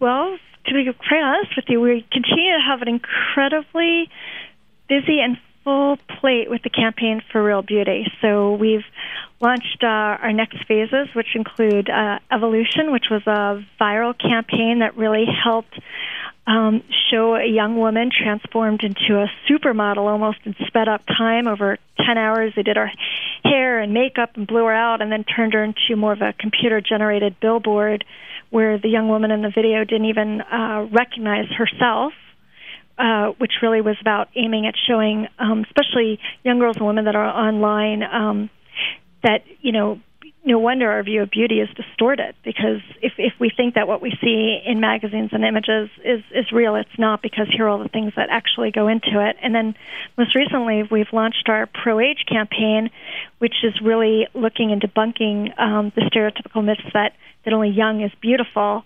[0.01, 4.11] well, to be quite honest with you, we continue to have an incredibly
[4.89, 8.07] busy and full plate with the campaign for Real Beauty.
[8.21, 8.85] So we've
[9.41, 14.97] launched uh, our next phases, which include uh, Evolution, which was a viral campaign that
[14.97, 15.79] really helped
[16.47, 21.79] um, show a young woman transformed into a supermodel almost in sped up time over
[21.99, 22.53] 10 hours.
[22.55, 22.91] They did her
[23.45, 26.33] hair and makeup and blew her out and then turned her into more of a
[26.39, 28.05] computer generated billboard
[28.51, 32.13] where the young woman in the video didn't even uh, recognize herself.
[32.99, 37.15] Uh, which really was about aiming at showing, um, especially young girls and women that
[37.15, 38.49] are online, um,
[39.23, 40.01] that you know
[40.47, 44.01] no wonder our view of beauty is distorted because if, if we think that what
[44.01, 47.83] we see in magazines and images is, is real, it's not because here are all
[47.83, 49.37] the things that actually go into it.
[49.43, 49.75] And then
[50.17, 52.91] most recently, we've launched our Pro Age campaign,
[53.39, 57.15] which is really looking and debunking um, the stereotypical myths that,
[57.45, 58.85] that only young is beautiful.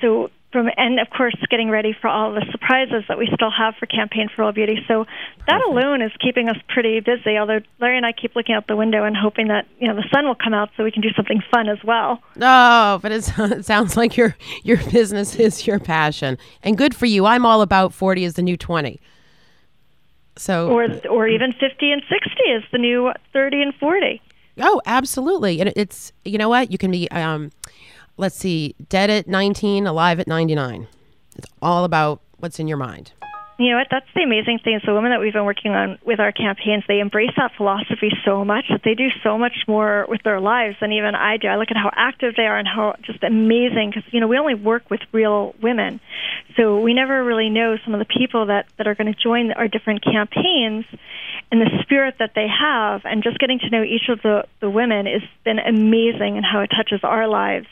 [0.00, 3.74] So from and of course getting ready for all the surprises that we still have
[3.76, 5.04] for campaign for real beauty so
[5.46, 8.76] that alone is keeping us pretty busy although larry and i keep looking out the
[8.76, 11.10] window and hoping that you know the sun will come out so we can do
[11.16, 15.78] something fun as well Oh, but it's, it sounds like your your business is your
[15.78, 17.26] passion, and good for you.
[17.26, 19.00] I'm all about forty is the new twenty.
[20.36, 24.20] So, or or even 50 and 60 is the new 30 and 40
[24.58, 27.10] oh, absolutely, and it's you know what you can be.
[27.10, 27.50] Um,
[28.16, 30.88] let's see, dead at 19, alive at 99.
[31.36, 33.12] It's all about what's in your mind.
[33.58, 33.86] You know what?
[33.90, 34.80] That's the amazing thing.
[34.84, 38.44] So, women that we've been working on with our campaigns, they embrace that philosophy so
[38.44, 41.48] much that they do so much more with their lives than even I do.
[41.48, 44.36] I look at how active they are and how just amazing, because, you know, we
[44.36, 46.00] only work with real women.
[46.58, 49.52] So, we never really know some of the people that, that are going to join
[49.52, 50.84] our different campaigns
[51.50, 53.06] and the spirit that they have.
[53.06, 56.60] And just getting to know each of the, the women has been amazing and how
[56.60, 57.68] it touches our lives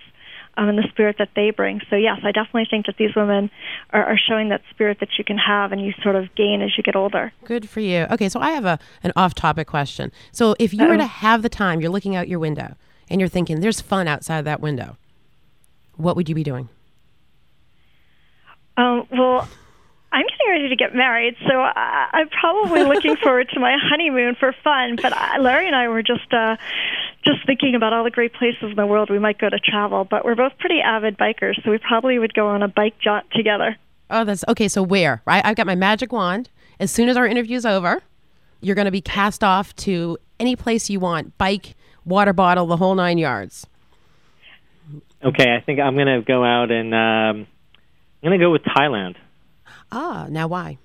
[0.56, 1.80] um, and the spirit that they bring.
[1.90, 3.50] So yes, I definitely think that these women
[3.90, 6.76] are, are showing that spirit that you can have and you sort of gain as
[6.76, 7.32] you get older.
[7.44, 8.06] Good for you.
[8.10, 10.12] Okay, so I have a an off-topic question.
[10.32, 12.76] So, if you were to have the time, you're looking out your window
[13.08, 14.96] and you're thinking, "There's fun outside that window,"
[15.96, 16.68] what would you be doing?
[18.76, 19.48] Um, well,
[20.14, 24.36] I'm getting ready to get married, so I, I'm probably looking forward to my honeymoon
[24.38, 24.96] for fun.
[25.00, 26.56] But I, Larry and I were just uh,
[27.24, 30.04] just thinking about all the great places in the world we might go to travel.
[30.04, 33.26] But we're both pretty avid bikers, so we probably would go on a bike jaunt
[33.32, 33.76] together.
[34.10, 34.68] Oh, that's okay.
[34.68, 35.22] So where?
[35.24, 35.44] Right?
[35.44, 36.50] I've got my magic wand.
[36.78, 38.02] As soon as our interview's over,
[38.60, 41.36] you're going to be cast off to any place you want.
[41.38, 43.66] Bike, water bottle, the whole nine yards.
[45.24, 47.46] Okay, I think I'm going to go out and um,
[48.22, 49.16] I'm going to go with Thailand.
[49.90, 50.78] Ah, now why?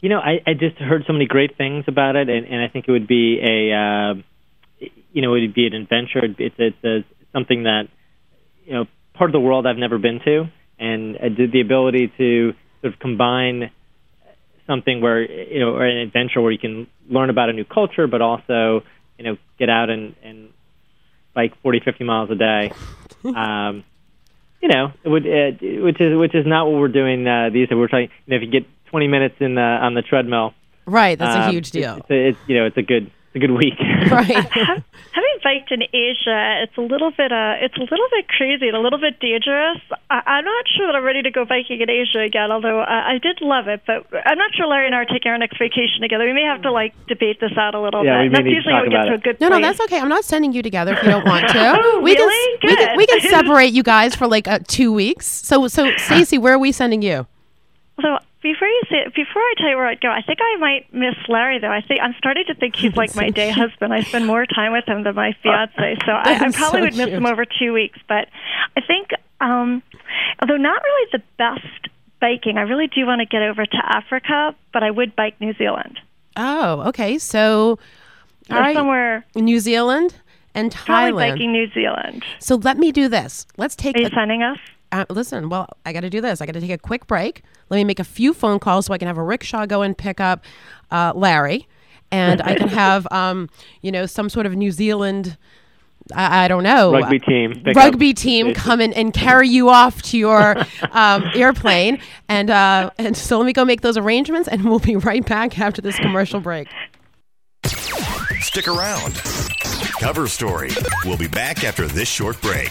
[0.00, 2.68] You know, I, I just heard so many great things about it, and, and I
[2.68, 4.14] think it would be a, uh,
[5.14, 6.20] you know, it would be an adventure.
[6.22, 7.84] It's it's a, something that,
[8.66, 8.84] you know,
[9.14, 12.52] part of the world I've never been to, and uh, the the ability to
[12.82, 13.70] sort of combine
[14.66, 18.06] something where you know, or an adventure where you can learn about a new culture,
[18.06, 18.82] but also,
[19.16, 20.50] you know, get out and and
[21.32, 22.72] bike 40, 50 miles a day.
[23.24, 23.84] um,
[24.60, 27.68] you know, it would, uh, which is which is not what we're doing uh, these
[27.68, 27.76] days.
[27.76, 30.54] We're trying, you know, if you get 20 minutes in the on the treadmill,
[30.86, 31.96] Right, that's a um, huge deal.
[31.96, 33.74] It's, it's, it's you know, it's a good it's a good week.
[34.14, 34.28] Right.
[35.14, 38.76] Having biked in Asia, it's a little bit uh, it's a little bit crazy and
[38.76, 39.78] a little bit dangerous.
[40.10, 42.50] I, I'm not sure that I'm ready to go biking in Asia again.
[42.52, 45.30] Although I, I did love it, but I'm not sure Larry and I are taking
[45.32, 46.24] our next vacation together.
[46.26, 48.32] We may have to like debate this out a little Yeah, we bit.
[48.32, 49.22] may That's need to talk how we get about to a it.
[49.22, 49.98] good No, no, that's okay.
[49.98, 51.58] I'm not sending you together if you don't want to.
[51.80, 52.58] Oh, we can really?
[52.62, 55.26] we can we can separate you guys for like uh, two weeks.
[55.26, 57.26] So so Stacey, where are we sending you?
[58.02, 60.92] So before you say before I tell you where I'd go, I think I might
[60.94, 61.72] miss Larry though.
[61.72, 63.92] I think I'm starting to think he's like my day husband.
[63.92, 66.96] I spend more time with him than my fiance, so I, I probably so would
[66.96, 67.18] miss cute.
[67.18, 67.98] him over two weeks.
[68.06, 68.28] But
[68.76, 69.08] I think,
[69.40, 69.82] um,
[70.40, 71.88] although not really the best
[72.20, 74.54] biking, I really do want to get over to Africa.
[74.72, 75.98] But I would bike New Zealand
[76.36, 77.18] Oh, okay.
[77.18, 77.78] So
[78.50, 79.24] all or somewhere.
[79.34, 80.16] New Zealand
[80.54, 80.84] and Thailand.
[80.84, 82.24] Probably biking New Zealand.
[82.38, 83.46] So let me do this.
[83.56, 84.58] Let's take Are you a, sending us?
[84.94, 86.40] Uh, listen, well, I got to do this.
[86.40, 87.42] I got to take a quick break.
[87.68, 89.96] Let me make a few phone calls so I can have a rickshaw go and
[89.96, 90.44] pick up
[90.90, 91.66] uh, Larry,
[92.12, 93.50] and I can have, um,
[93.82, 95.36] you know, some sort of New Zealand.
[96.14, 97.62] I, I don't know Rugby team.
[97.74, 98.16] rugby up.
[98.16, 100.54] team come in and carry you off to your
[100.92, 104.96] um, airplane, and uh, and so let me go make those arrangements, and we'll be
[104.96, 106.68] right back after this commercial break.
[108.40, 109.14] Stick around.
[109.98, 110.70] Cover story.
[111.04, 112.70] We'll be back after this short break.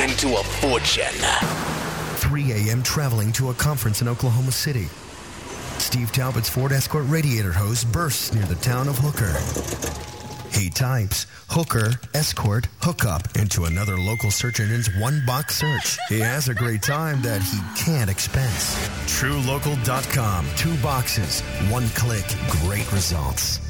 [0.00, 1.04] into a fortune.
[2.16, 2.82] 3 a.m.
[2.82, 4.86] traveling to a conference in Oklahoma City.
[5.78, 9.36] Steve Talbot's Ford Escort radiator hose bursts near the town of Hooker.
[10.52, 15.98] He types hooker, escort, hookup into another local search engine's one box search.
[16.08, 18.74] He has a great time that he can't expense.
[19.06, 20.46] TrueLocal.com.
[20.56, 21.40] Two boxes,
[21.70, 22.24] one click,
[22.62, 23.69] great results.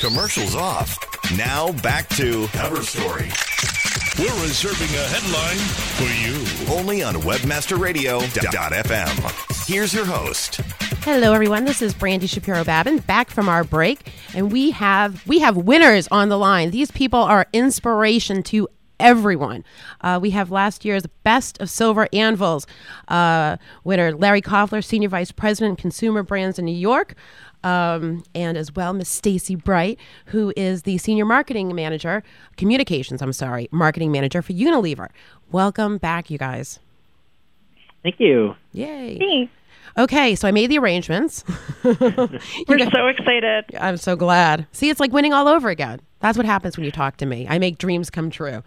[0.00, 0.98] Commercials off.
[1.36, 3.30] Now back to Cover Story.
[4.18, 5.58] We're reserving a headline
[5.98, 6.34] for you.
[6.74, 9.66] Only on WebmasterRadio.fm.
[9.68, 10.56] Here's your host.
[11.04, 11.66] Hello, everyone.
[11.66, 16.08] This is Brandy Shapiro Babin back from our break, and we have we have winners
[16.10, 16.70] on the line.
[16.70, 18.68] These people are inspiration to
[19.00, 19.64] everyone.
[20.00, 22.66] Uh, we have last year's Best of Silver Anvils
[23.08, 27.14] uh, winner Larry Koffler, Senior Vice President, Consumer Brands in New York.
[27.62, 32.22] Um, and as well, Miss Stacy Bright, who is the Senior Marketing Manager,
[32.56, 35.08] Communications, I'm sorry, Marketing Manager for Unilever.
[35.52, 36.78] Welcome back, you guys.
[38.02, 38.54] Thank you.
[38.72, 39.50] Yay.
[39.98, 41.44] Okay, so I made the arrangements.
[41.84, 43.64] We're so excited.
[43.78, 44.66] I'm so glad.
[44.72, 46.00] See, it's like winning all over again.
[46.20, 47.46] That's what happens when you talk to me.
[47.48, 48.62] I make dreams come true.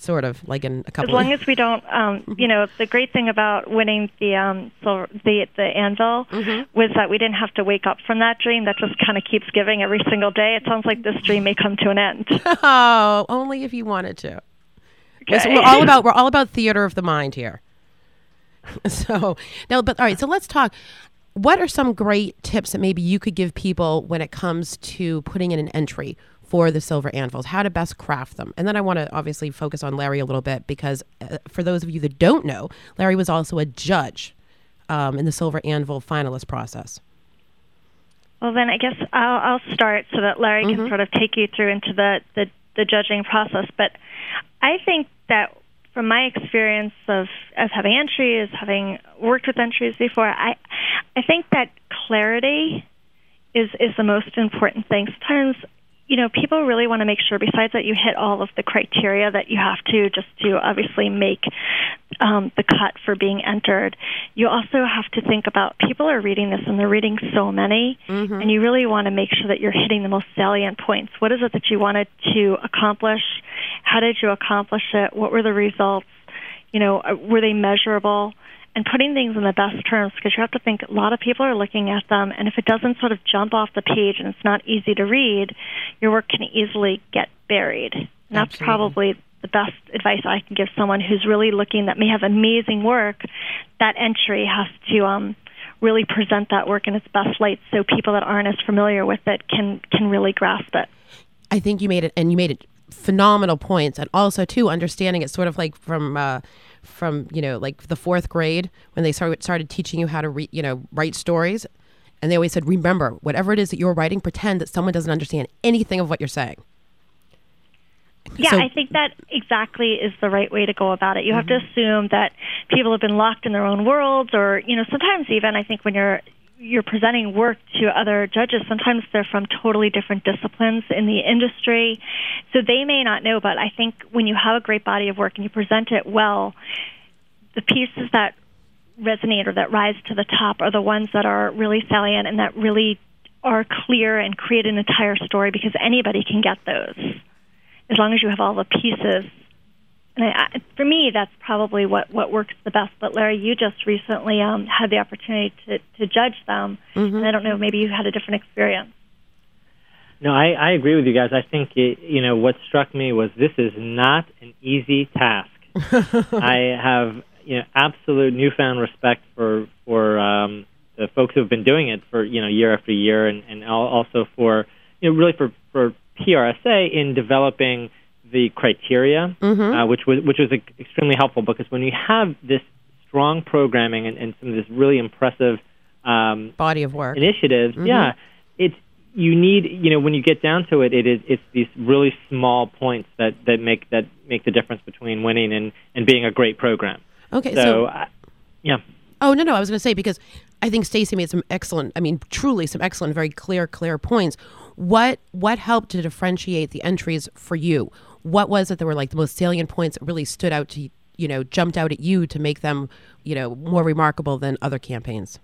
[0.00, 1.10] Sort of like in a couple.
[1.10, 4.34] As long of, as we don't, um, you know, the great thing about winning the
[4.34, 6.26] um, silver, the the anvil
[6.74, 8.64] was that we didn't have to wake up from that dream.
[8.64, 10.56] That just kind of keeps giving every single day.
[10.56, 12.26] It sounds like this dream may come to an end.
[12.62, 14.42] oh, only if you wanted to.
[15.30, 15.54] Okay.
[15.54, 17.60] we're all about we're all about theater of the mind here.
[18.88, 19.36] So
[19.68, 20.18] now, but all right.
[20.18, 20.74] So let's talk.
[21.34, 25.22] What are some great tips that maybe you could give people when it comes to
[25.22, 26.18] putting in an entry
[26.50, 27.46] for the silver anvils?
[27.46, 28.52] How to best craft them?
[28.56, 31.62] And then I want to obviously focus on Larry a little bit because uh, for
[31.62, 34.34] those of you that don't know, Larry was also a judge
[34.88, 37.00] um, in the silver anvil finalist process.
[38.42, 41.46] Well, then I guess I'll, I'll start so that Larry can sort of take you
[41.54, 43.66] through into the, the, the judging process.
[43.76, 43.92] But
[44.60, 45.56] I think that
[45.94, 47.26] from my experience of
[47.56, 50.56] as having entries, having worked with entries before, I
[51.16, 51.70] I think that
[52.06, 52.84] clarity
[53.54, 55.08] is is the most important thing.
[55.20, 55.56] Sometimes
[56.10, 58.62] you know people really want to make sure besides that you hit all of the
[58.62, 61.40] criteria that you have to just to obviously make
[62.18, 63.96] um, the cut for being entered
[64.34, 67.96] you also have to think about people are reading this and they're reading so many
[68.42, 71.12] and you really want to make sure that you're hitting the most salient points.
[71.20, 73.22] What is it that you wanted to accomplish?
[73.84, 75.14] How did you accomplish it?
[75.14, 76.06] What were the results?
[76.72, 78.32] You know uh, were they measurable
[78.74, 81.20] and putting things in the best terms because you have to think a lot of
[81.20, 84.16] people are looking at them and if it doesn't sort of jump off the page
[84.18, 85.54] and it's not easy to read
[86.00, 87.94] your work can easily get buried.
[87.94, 88.64] And that's Absolutely.
[88.64, 92.84] probably the best advice I can give someone who's really looking that may have amazing
[92.84, 93.22] work.
[93.80, 95.36] That entry has to um
[95.80, 99.20] really present that work in its best light so people that aren't as familiar with
[99.26, 100.88] it can can really grasp it.
[101.50, 105.22] I think you made it, and you made it phenomenal points, and also too understanding
[105.22, 106.40] it sort of like from uh,
[106.82, 110.28] from you know like the fourth grade when they started started teaching you how to
[110.28, 111.66] read you know write stories,
[112.22, 115.10] and they always said remember whatever it is that you're writing, pretend that someone doesn't
[115.10, 116.56] understand anything of what you're saying.
[118.36, 121.24] Yeah, So- I think that exactly is the right way to go about it.
[121.24, 121.80] You have to mm-hmm.
[121.80, 122.32] assume that
[122.68, 125.84] people have been locked in their own worlds, or you know, sometimes even I think
[125.84, 126.20] when you're
[126.60, 131.98] you're presenting work to other judges, sometimes they're from totally different disciplines in the industry,
[132.52, 133.40] so they may not know.
[133.40, 136.06] But I think when you have a great body of work and you present it
[136.06, 136.54] well,
[137.54, 138.34] the pieces that
[139.00, 142.38] resonate or that rise to the top are the ones that are really salient and
[142.38, 143.00] that really
[143.42, 147.14] are clear and create an entire story because anybody can get those
[147.88, 149.24] as long as you have all the pieces.
[150.20, 152.92] And I, I, for me, that's probably what, what works the best.
[153.00, 157.30] But Larry, you just recently um, had the opportunity to, to judge them, and I
[157.30, 158.92] don't know, maybe you had a different experience.
[160.20, 161.30] No, I, I agree with you guys.
[161.32, 165.48] I think it, you know what struck me was this is not an easy task.
[165.74, 170.66] I have you know absolute newfound respect for for um,
[170.98, 173.64] the folks who have been doing it for you know year after year, and, and
[173.64, 174.66] also for
[175.00, 177.88] you know really for for PRSA in developing
[178.32, 182.60] the criteria, uh, which was which was extremely helpful because when you have this
[183.08, 185.58] strong programming and, and some of this really impressive
[186.04, 187.86] um, body of work initiatives, Mhm.
[187.86, 188.12] yeah,
[188.58, 188.74] it's
[189.14, 192.14] you need you know when you get down to it, it is it's these really
[192.28, 196.30] small points that that make that make the difference between winning and and being a
[196.30, 197.00] great program.
[197.32, 198.06] Okay, so, so- I,
[198.62, 198.76] yeah.
[199.22, 200.18] Oh no, no, I was going to say because
[200.62, 204.36] I think Stacey made some excellent, I mean, truly some excellent, very clear, clear points.
[204.76, 207.90] What what helped to differentiate the entries for you?
[208.22, 210.88] What was it that were like the most salient points that really stood out to
[211.16, 212.88] you know jumped out at you to make them
[213.24, 215.38] you know more remarkable than other campaigns?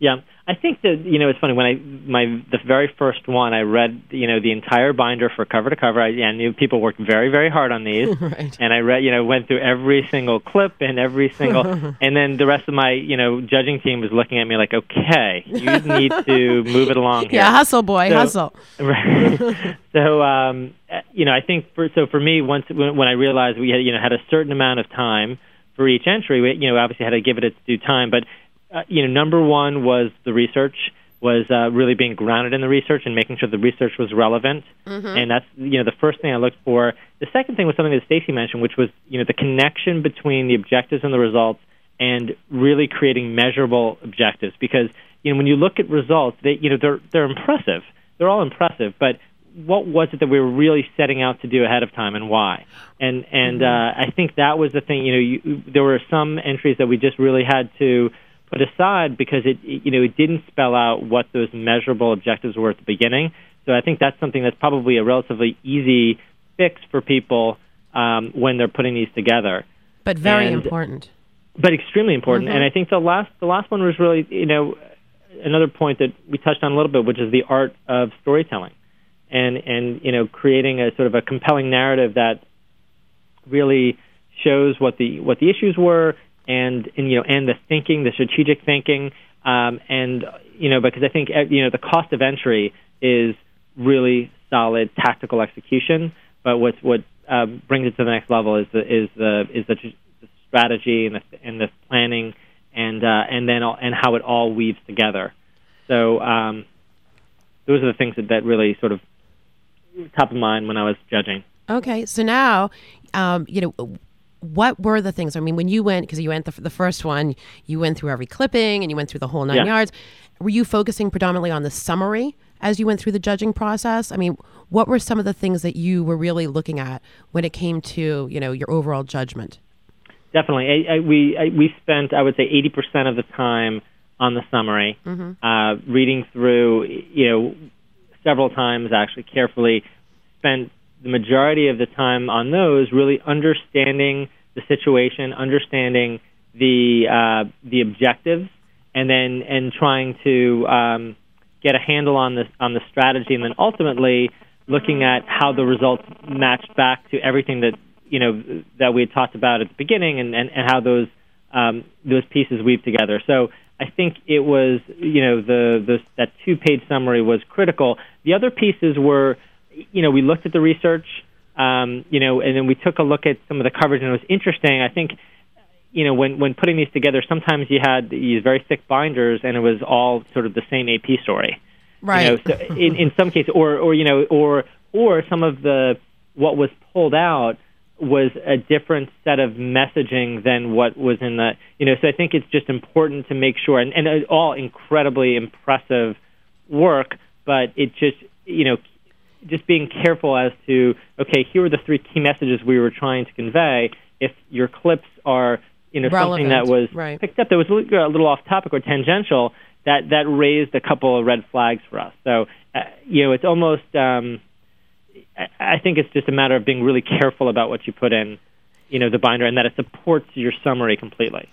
[0.00, 3.52] Yeah, I think that you know it's funny when I my the very first one
[3.52, 6.00] I read you know the entire binder for cover to cover.
[6.00, 8.56] I, I knew people worked very very hard on these, right.
[8.60, 11.66] and I read you know went through every single clip and every single,
[12.00, 14.72] and then the rest of my you know judging team was looking at me like,
[14.72, 17.40] okay, you need to move it along here.
[17.40, 18.54] Yeah, hustle, boy, So- hustle.
[18.78, 19.76] Right.
[19.92, 20.74] so um,
[21.12, 23.82] you know, I think for so for me, once when, when I realized we had
[23.82, 25.38] you know had a certain amount of time
[25.74, 28.10] for each entry, we you know obviously had to give it its due time.
[28.10, 28.24] But
[28.72, 30.76] uh, you know, number one was the research
[31.20, 34.64] was uh, really being grounded in the research and making sure the research was relevant.
[34.86, 35.16] Mhm.
[35.16, 36.94] And that's you know the first thing I looked for.
[37.18, 40.46] The second thing was something that Stacy mentioned, which was you know the connection between
[40.46, 41.60] the objectives and the results,
[41.98, 44.54] and really creating measurable objectives.
[44.60, 44.90] Because
[45.22, 47.82] you know when you look at results, they you know they're they're impressive.
[48.18, 49.18] They're all impressive, but
[49.66, 52.30] what was it that we were really setting out to do ahead of time and
[52.30, 52.64] why?
[53.00, 55.04] And and uh, I think that was the thing.
[55.04, 58.10] You know, you, there were some entries that we just really had to
[58.50, 62.70] put aside because it you know it didn't spell out what those measurable objectives were
[62.70, 63.32] at the beginning.
[63.66, 66.18] So I think that's something that's probably a relatively easy
[66.56, 67.58] fix for people
[67.94, 69.64] um, when they're putting these together.
[70.04, 71.10] But very And- important.
[71.58, 72.48] but extremely important.
[72.48, 72.54] Mhm.
[72.54, 74.76] And I think the last the last one was really you know
[75.44, 78.72] another point that we touched on a little bit, which is the art of storytelling,
[79.30, 82.42] and and you know creating a sort of a compelling narrative that
[83.46, 83.98] really
[84.44, 86.14] shows what the what the issues were
[86.48, 89.12] and and you know and the thinking, the strategic thinking,
[89.44, 90.24] um, and
[90.58, 93.36] you know because I think uh, you know the cost of entry is
[93.76, 98.66] really solid tactical execution, but what's what um, brings it to the next level is
[98.72, 99.76] the is the is the,
[100.20, 102.34] the strategy and the and the planning
[102.74, 105.34] and uh, and then all, and how it all weaves together.
[105.86, 106.64] So um,
[107.66, 109.00] those are the things that, that really sort of
[110.18, 111.44] top of mind when I was judging.
[111.70, 112.70] Okay, so now,
[113.12, 113.98] um, you know,
[114.40, 115.36] what were the things?
[115.36, 117.34] I mean, when you went, because you went the, the first one,
[117.66, 119.64] you went through every clipping and you went through the whole nine Yeah.
[119.64, 119.92] yards.
[120.40, 124.12] Were you focusing predominantly on the summary as you went through the judging process?
[124.12, 124.36] I mean,
[124.68, 127.80] what were some of the things that you were really looking at when it came
[127.80, 129.58] to, you know, your overall judgment?
[130.32, 133.80] Definitely, I, I, we I, we spent I would say eighty percent of the time
[134.20, 135.36] on the summary, Mhm.
[135.42, 137.54] uh, reading through you know
[138.24, 139.82] several times actually carefully.
[140.38, 140.70] Spent
[141.02, 146.20] the majority of the time on those, really understanding the situation, understanding
[146.54, 148.48] the uh, the objectives,
[148.94, 151.16] and then and trying to um,
[151.62, 154.30] get a handle on the on the strategy, and then ultimately
[154.66, 157.72] looking at how the results matched back to everything that
[158.06, 161.06] you know that we had talked about at the beginning, and, and, and how those
[161.52, 163.22] um, those pieces weave together.
[163.26, 163.48] So
[163.80, 167.98] I think it was you know the, the that two page summary was critical.
[168.24, 169.36] The other pieces were
[169.92, 171.06] you know we looked at the research,
[171.56, 174.10] um, you know, and then we took a look at some of the coverage, and
[174.10, 174.80] it was interesting.
[174.80, 175.12] I think
[175.92, 179.56] you know, when when putting these together, sometimes you had these very thick binders, and
[179.56, 181.60] it was all sort of the same AP story.
[182.02, 182.24] Right.
[182.24, 185.62] You know, so in in some cases, or or you know, or or some of
[185.62, 185.94] the
[186.34, 187.54] what was pulled out
[188.00, 191.94] was a different set of messaging than what was in the you know.
[192.00, 196.16] So I think it's just important to make sure, and and all incredibly impressive
[196.68, 197.16] work,
[197.46, 198.76] but it just you know
[199.46, 203.26] just being careful as to okay, here are the three key messages we were trying
[203.26, 203.90] to convey.
[204.20, 205.60] If your clips are
[205.92, 207.20] you know something that was Relevant, right.
[207.20, 209.52] picked up that was a little, off topic or tangential,
[209.84, 212.12] that that raised a couple of red flags for us.
[212.24, 214.40] So uh, you know, it's almost um,
[215.58, 218.38] I think it's just a matter of being really careful about what you put in.
[218.88, 221.48] You know the binder, and that it supports your summary completely.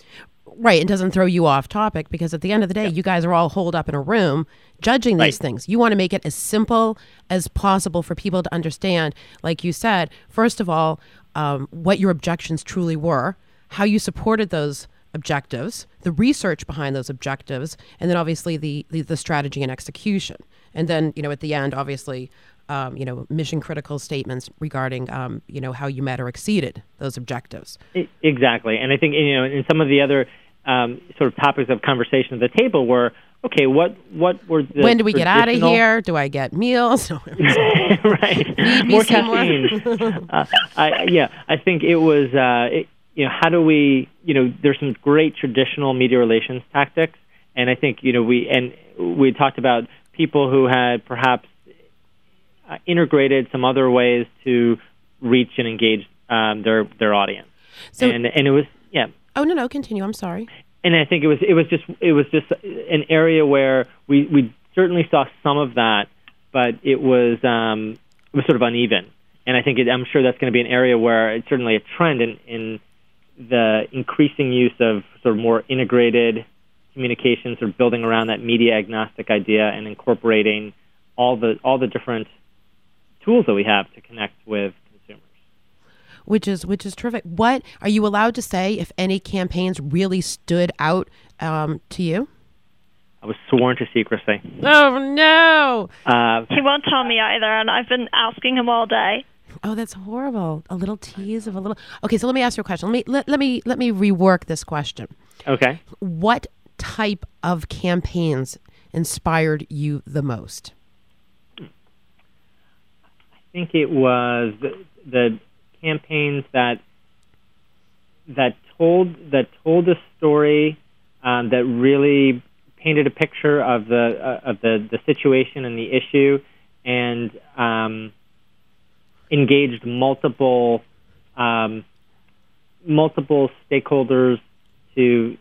[0.47, 3.03] Right, it doesn't throw you off topic because at the end of the day, you
[3.03, 4.45] guys are all holed up in a room
[4.81, 5.67] judging these things.
[5.67, 6.97] You want to make it as simple
[7.29, 9.15] as possible for people to understand.
[9.43, 10.99] Like you said, first of all,
[11.33, 13.37] um, what your objections truly were,
[13.69, 19.01] how you supported those objectives, the research behind those objectives, and then obviously the the,
[19.01, 20.37] the strategy and execution.
[20.73, 22.29] And then you know at the end, obviously.
[22.67, 26.81] Um, you know, mission critical statements regarding, um, you know, how you met or exceeded
[26.97, 27.77] those objectives.
[28.23, 30.25] Exactly, and I think you know, in some of the other
[30.65, 33.11] um, sort of topics of conversation at the table were
[33.43, 33.67] okay.
[33.67, 36.01] What what were the when do we get out of here?
[36.01, 37.11] Do I get meals?
[38.03, 38.85] right.
[38.85, 39.03] More.
[39.03, 39.81] caffeine.
[40.29, 40.45] uh,
[40.75, 42.33] I, yeah, I think it was.
[42.33, 44.09] Uh, it, you know, how do we?
[44.23, 47.17] You know, there's some great traditional media relations tactics,
[47.55, 51.47] and I think you know we and we talked about people who had perhaps
[52.69, 54.77] uh, integrated some other ways to
[55.21, 57.47] reach and engage um, their their audience.
[57.91, 59.07] So- and and it was yeah.
[59.35, 60.03] Oh no, no, continue.
[60.03, 60.47] I'm sorry.
[60.83, 64.25] And I think it was it was just it was just an area where we
[64.27, 66.07] we certainly saw some of that,
[66.51, 67.97] but it was um,
[68.33, 69.11] it was sort of uneven.
[69.47, 71.75] And I think it, I'm sure that's going to be an area where it's certainly
[71.75, 72.79] a trend in in
[73.37, 76.45] the increasing use of sort of more integrated
[76.93, 80.73] communications or building around that media agnostic idea and incorporating
[81.17, 82.27] all the all the different
[83.25, 85.21] tools that we have to connect with consumers.
[86.25, 87.23] which is which is terrific.
[87.23, 91.09] What are you allowed to say if any campaigns really stood out
[91.39, 92.27] um, to you?
[93.21, 94.39] I was sworn to secrecy.
[94.63, 95.89] Oh no!
[96.05, 99.25] Uh, He won't tell me either, and I've been asking him all day.
[99.63, 100.63] Oh, that's horrible.
[100.69, 101.77] A little tease of a little.
[102.03, 102.89] Okay, so let me ask you a question.
[102.91, 105.07] Let me let, let me let me rework this question.
[105.47, 105.81] okay.
[105.99, 106.45] What
[106.77, 108.57] type of campaigns
[108.93, 110.73] inspired you the most?
[113.55, 115.39] I think it was the, the
[115.81, 116.81] campaigns that
[118.27, 120.77] that told that told a story
[121.23, 122.43] um, that really
[122.75, 126.39] painted a picture of the uh, of the, the situation and the issue,
[126.83, 128.11] and um,
[129.31, 130.83] engaged multiple
[131.37, 131.85] um,
[132.85, 134.41] multiple stakeholders
[134.95, 135.37] to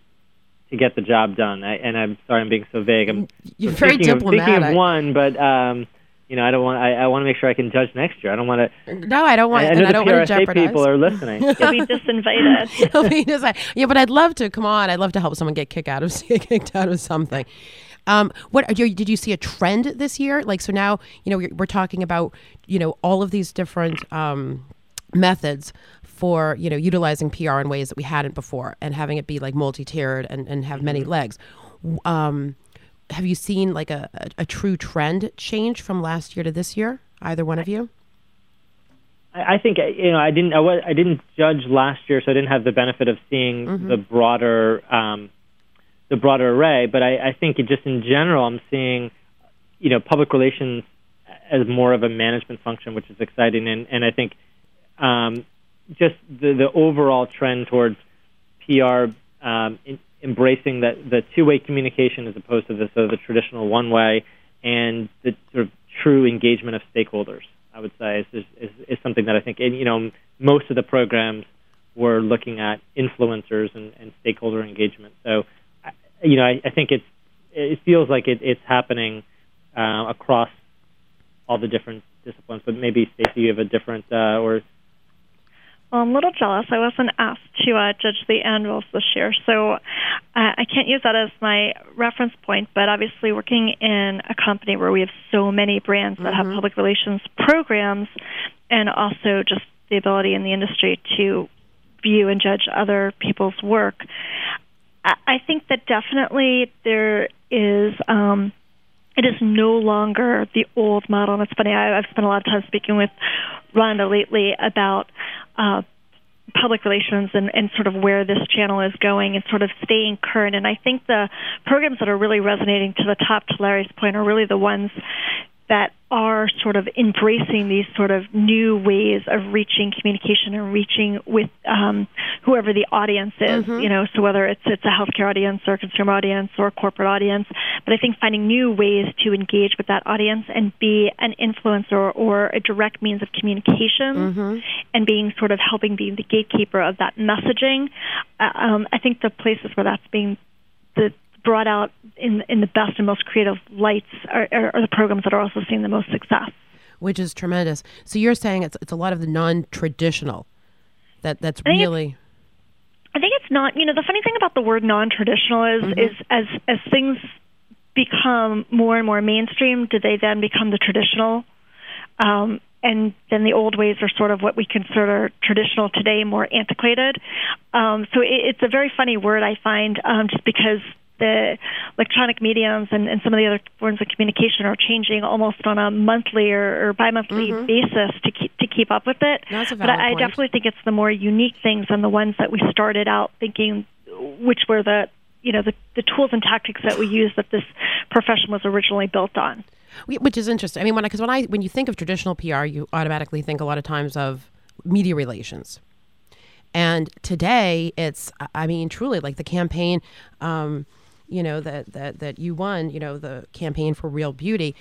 [0.70, 1.64] to get the job done.
[1.64, 3.08] I, and I'm sorry, I'm being so vague.
[3.08, 5.88] I'm You're I'm very thinking Of, thinking of one, but um,
[6.28, 6.78] you know, I don't want.
[6.78, 8.32] I, I want to make sure I can judge next year.
[8.32, 8.94] I don't want to.
[8.94, 9.64] No, I don't want.
[9.64, 10.66] I, I and know I the don't want to PRSA jeopardize.
[10.68, 11.42] people are listening.
[11.58, 12.68] He'll be disinvited.
[12.92, 14.48] He'll be just like, yeah, but I'd love to.
[14.48, 16.98] Come on, I'd love to help someone get kicked out of get kicked out of
[16.98, 17.44] something.
[18.06, 20.42] Um, what are you, did you see a trend this year?
[20.42, 22.34] Like, so now you know we're, we're talking about
[22.66, 24.64] you know all of these different um,
[25.14, 25.72] methods
[26.02, 29.38] for you know utilizing PR in ways that we hadn't before, and having it be
[29.38, 31.38] like multi-tiered and, and have many legs.
[32.06, 32.56] Um,
[33.10, 36.76] have you seen like a, a, a true trend change from last year to this
[36.76, 37.00] year?
[37.22, 37.88] Either one of you?
[39.34, 42.20] I I think uh, you know I didn't I, wa- I didn't judge last year,
[42.24, 43.88] so I didn't have the benefit of seeing Mhm.
[43.88, 45.30] the broader um,
[46.08, 46.86] the broader array.
[46.86, 49.10] But I, I think it just in general, I'm seeing
[49.78, 50.84] you know public relations
[51.50, 54.32] as more of a management function, which is exciting, and and I think
[54.98, 55.44] um,
[55.98, 57.96] just the the overall trend towards
[58.66, 59.06] PR
[59.46, 63.18] um, in, embracing that the two way communication as opposed to the sort of the
[63.24, 64.24] traditional one way,
[64.64, 65.70] and the sort of
[66.02, 67.42] true engagement of stakeholders.
[67.72, 70.76] I would say is, is, is, something that I think, and you know, most of
[70.76, 71.44] the programs
[71.96, 75.14] were looking at influencers and, and stakeholder engagement.
[75.24, 75.42] So,
[76.22, 77.04] you know, I, I think it's
[77.52, 79.22] it feels like it, it's happening
[79.76, 80.48] uh, across
[81.48, 82.62] all the different disciplines.
[82.64, 84.62] But maybe Stacey, you have a different uh, or
[85.94, 86.66] Well, I'm a little jealous.
[86.72, 89.78] I wasn't asked to uh, judge the anvils this year, so uh,
[90.34, 92.68] I can't use that as my reference point.
[92.74, 96.76] But obviously, working in a company where we have so many brands that have public
[96.76, 98.08] relations programs,
[98.68, 101.48] and also just the ability in the industry to
[102.02, 103.94] view and judge other people's work,
[105.04, 107.94] I, I think that definitely there is.
[108.08, 108.52] Um,
[109.16, 111.34] it is no longer the old model.
[111.34, 113.10] And it's funny, I, I've spent a lot of time speaking with
[113.74, 115.06] Rhonda lately about
[115.56, 115.82] uh,
[116.60, 120.18] public relations and, and sort of where this channel is going and sort of staying
[120.22, 120.54] current.
[120.54, 121.28] And I think the
[121.66, 124.90] programs that are really resonating to the top, to Larry's point, are really the ones
[125.68, 131.18] that are sort of embracing these sort of new ways of reaching communication and reaching
[131.26, 132.06] with um,
[132.44, 133.64] whoever the audience is.
[133.82, 136.70] You know, so whether it's it's a healthcare audience or a consumer audience or a
[136.70, 137.46] corporate audience,
[137.84, 142.14] but I think finding new ways to engage with that audience and be an influencer
[142.14, 144.16] or a direct means of communication
[144.92, 147.88] and being sort of helping be the gatekeeper of that messaging.
[148.38, 150.36] Uh, um, I think the places where that's being
[150.94, 151.12] the
[151.44, 155.24] brought out in in the best and most creative lights are, are, are the programs
[155.24, 156.50] that are also seeing the most success.
[156.98, 157.82] which is tremendous.
[158.04, 160.46] So you're saying it's it's a lot of the non-traditional
[161.22, 162.16] that that's I really
[163.14, 163.76] I think it's not.
[163.76, 166.00] You know, the funny thing about the word non-traditional is Mm-hmm.
[166.00, 167.18] is as as things
[167.94, 171.44] become more and more mainstream, do they then become the traditional?
[172.18, 176.46] Um, and then the old ways are sort of what we consider traditional today, more
[176.52, 177.16] antiquated.
[177.72, 180.80] Um, so it, it's a very funny word I find, um, just because
[181.24, 181.58] the
[181.96, 185.78] electronic mediums and, and some of the other forms of communication are changing almost on
[185.78, 189.40] a monthly or, or bi-monthly basis to keep to keep up with it.
[189.42, 189.54] Mm-hmm.
[189.54, 192.34] That's a but I, I definitely think it's the more unique things and the ones
[192.38, 193.86] that we started out thinking,
[194.40, 195.08] which were the
[195.42, 197.64] you know the, the tools and tactics that we use that this
[198.10, 199.64] profession was originally built on.
[200.06, 200.80] Which is interesting.
[200.80, 203.60] I mean, when because when I when you think of traditional PR, you automatically think
[203.60, 204.50] a lot of times of
[204.84, 205.80] media relations.
[206.74, 210.02] And today, it's I mean, truly like the campaign,
[210.40, 210.86] um,
[211.28, 214.74] you know that that that you won, you know, the campaign for Real Beauty.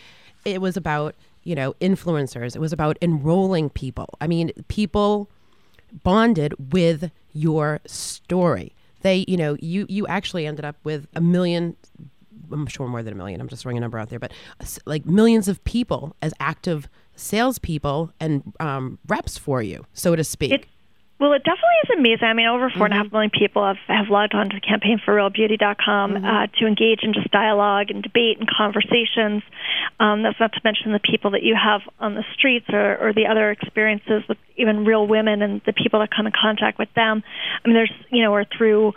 [0.46, 2.56] It was about you know influencers.
[2.56, 4.10] It was about enrolling people.
[4.20, 5.30] I mean, people
[6.04, 8.74] bonded with your story.
[9.02, 11.76] They, you know, you you actually ended up with a million.
[12.52, 13.42] I'm sure more than a million.
[13.42, 14.32] I'm just throwing a number out there, but
[14.86, 20.52] like millions of people as active salespeople and um, reps for you, so to speak.
[20.52, 20.66] It
[21.24, 22.28] Well, it definitely is amazing.
[22.28, 26.18] I mean, over four and a half million people have, have logged on to campaignforrealbeauty.com
[26.18, 29.42] uh, to engage in just dialogue and debate and conversations.
[30.02, 33.14] Um, that's not to mention the people that you have on the streets or, or
[33.14, 36.90] the other experiences with even real women and the people that come in contact with
[36.94, 37.24] them.
[37.64, 38.92] I mean, there's, you know, or through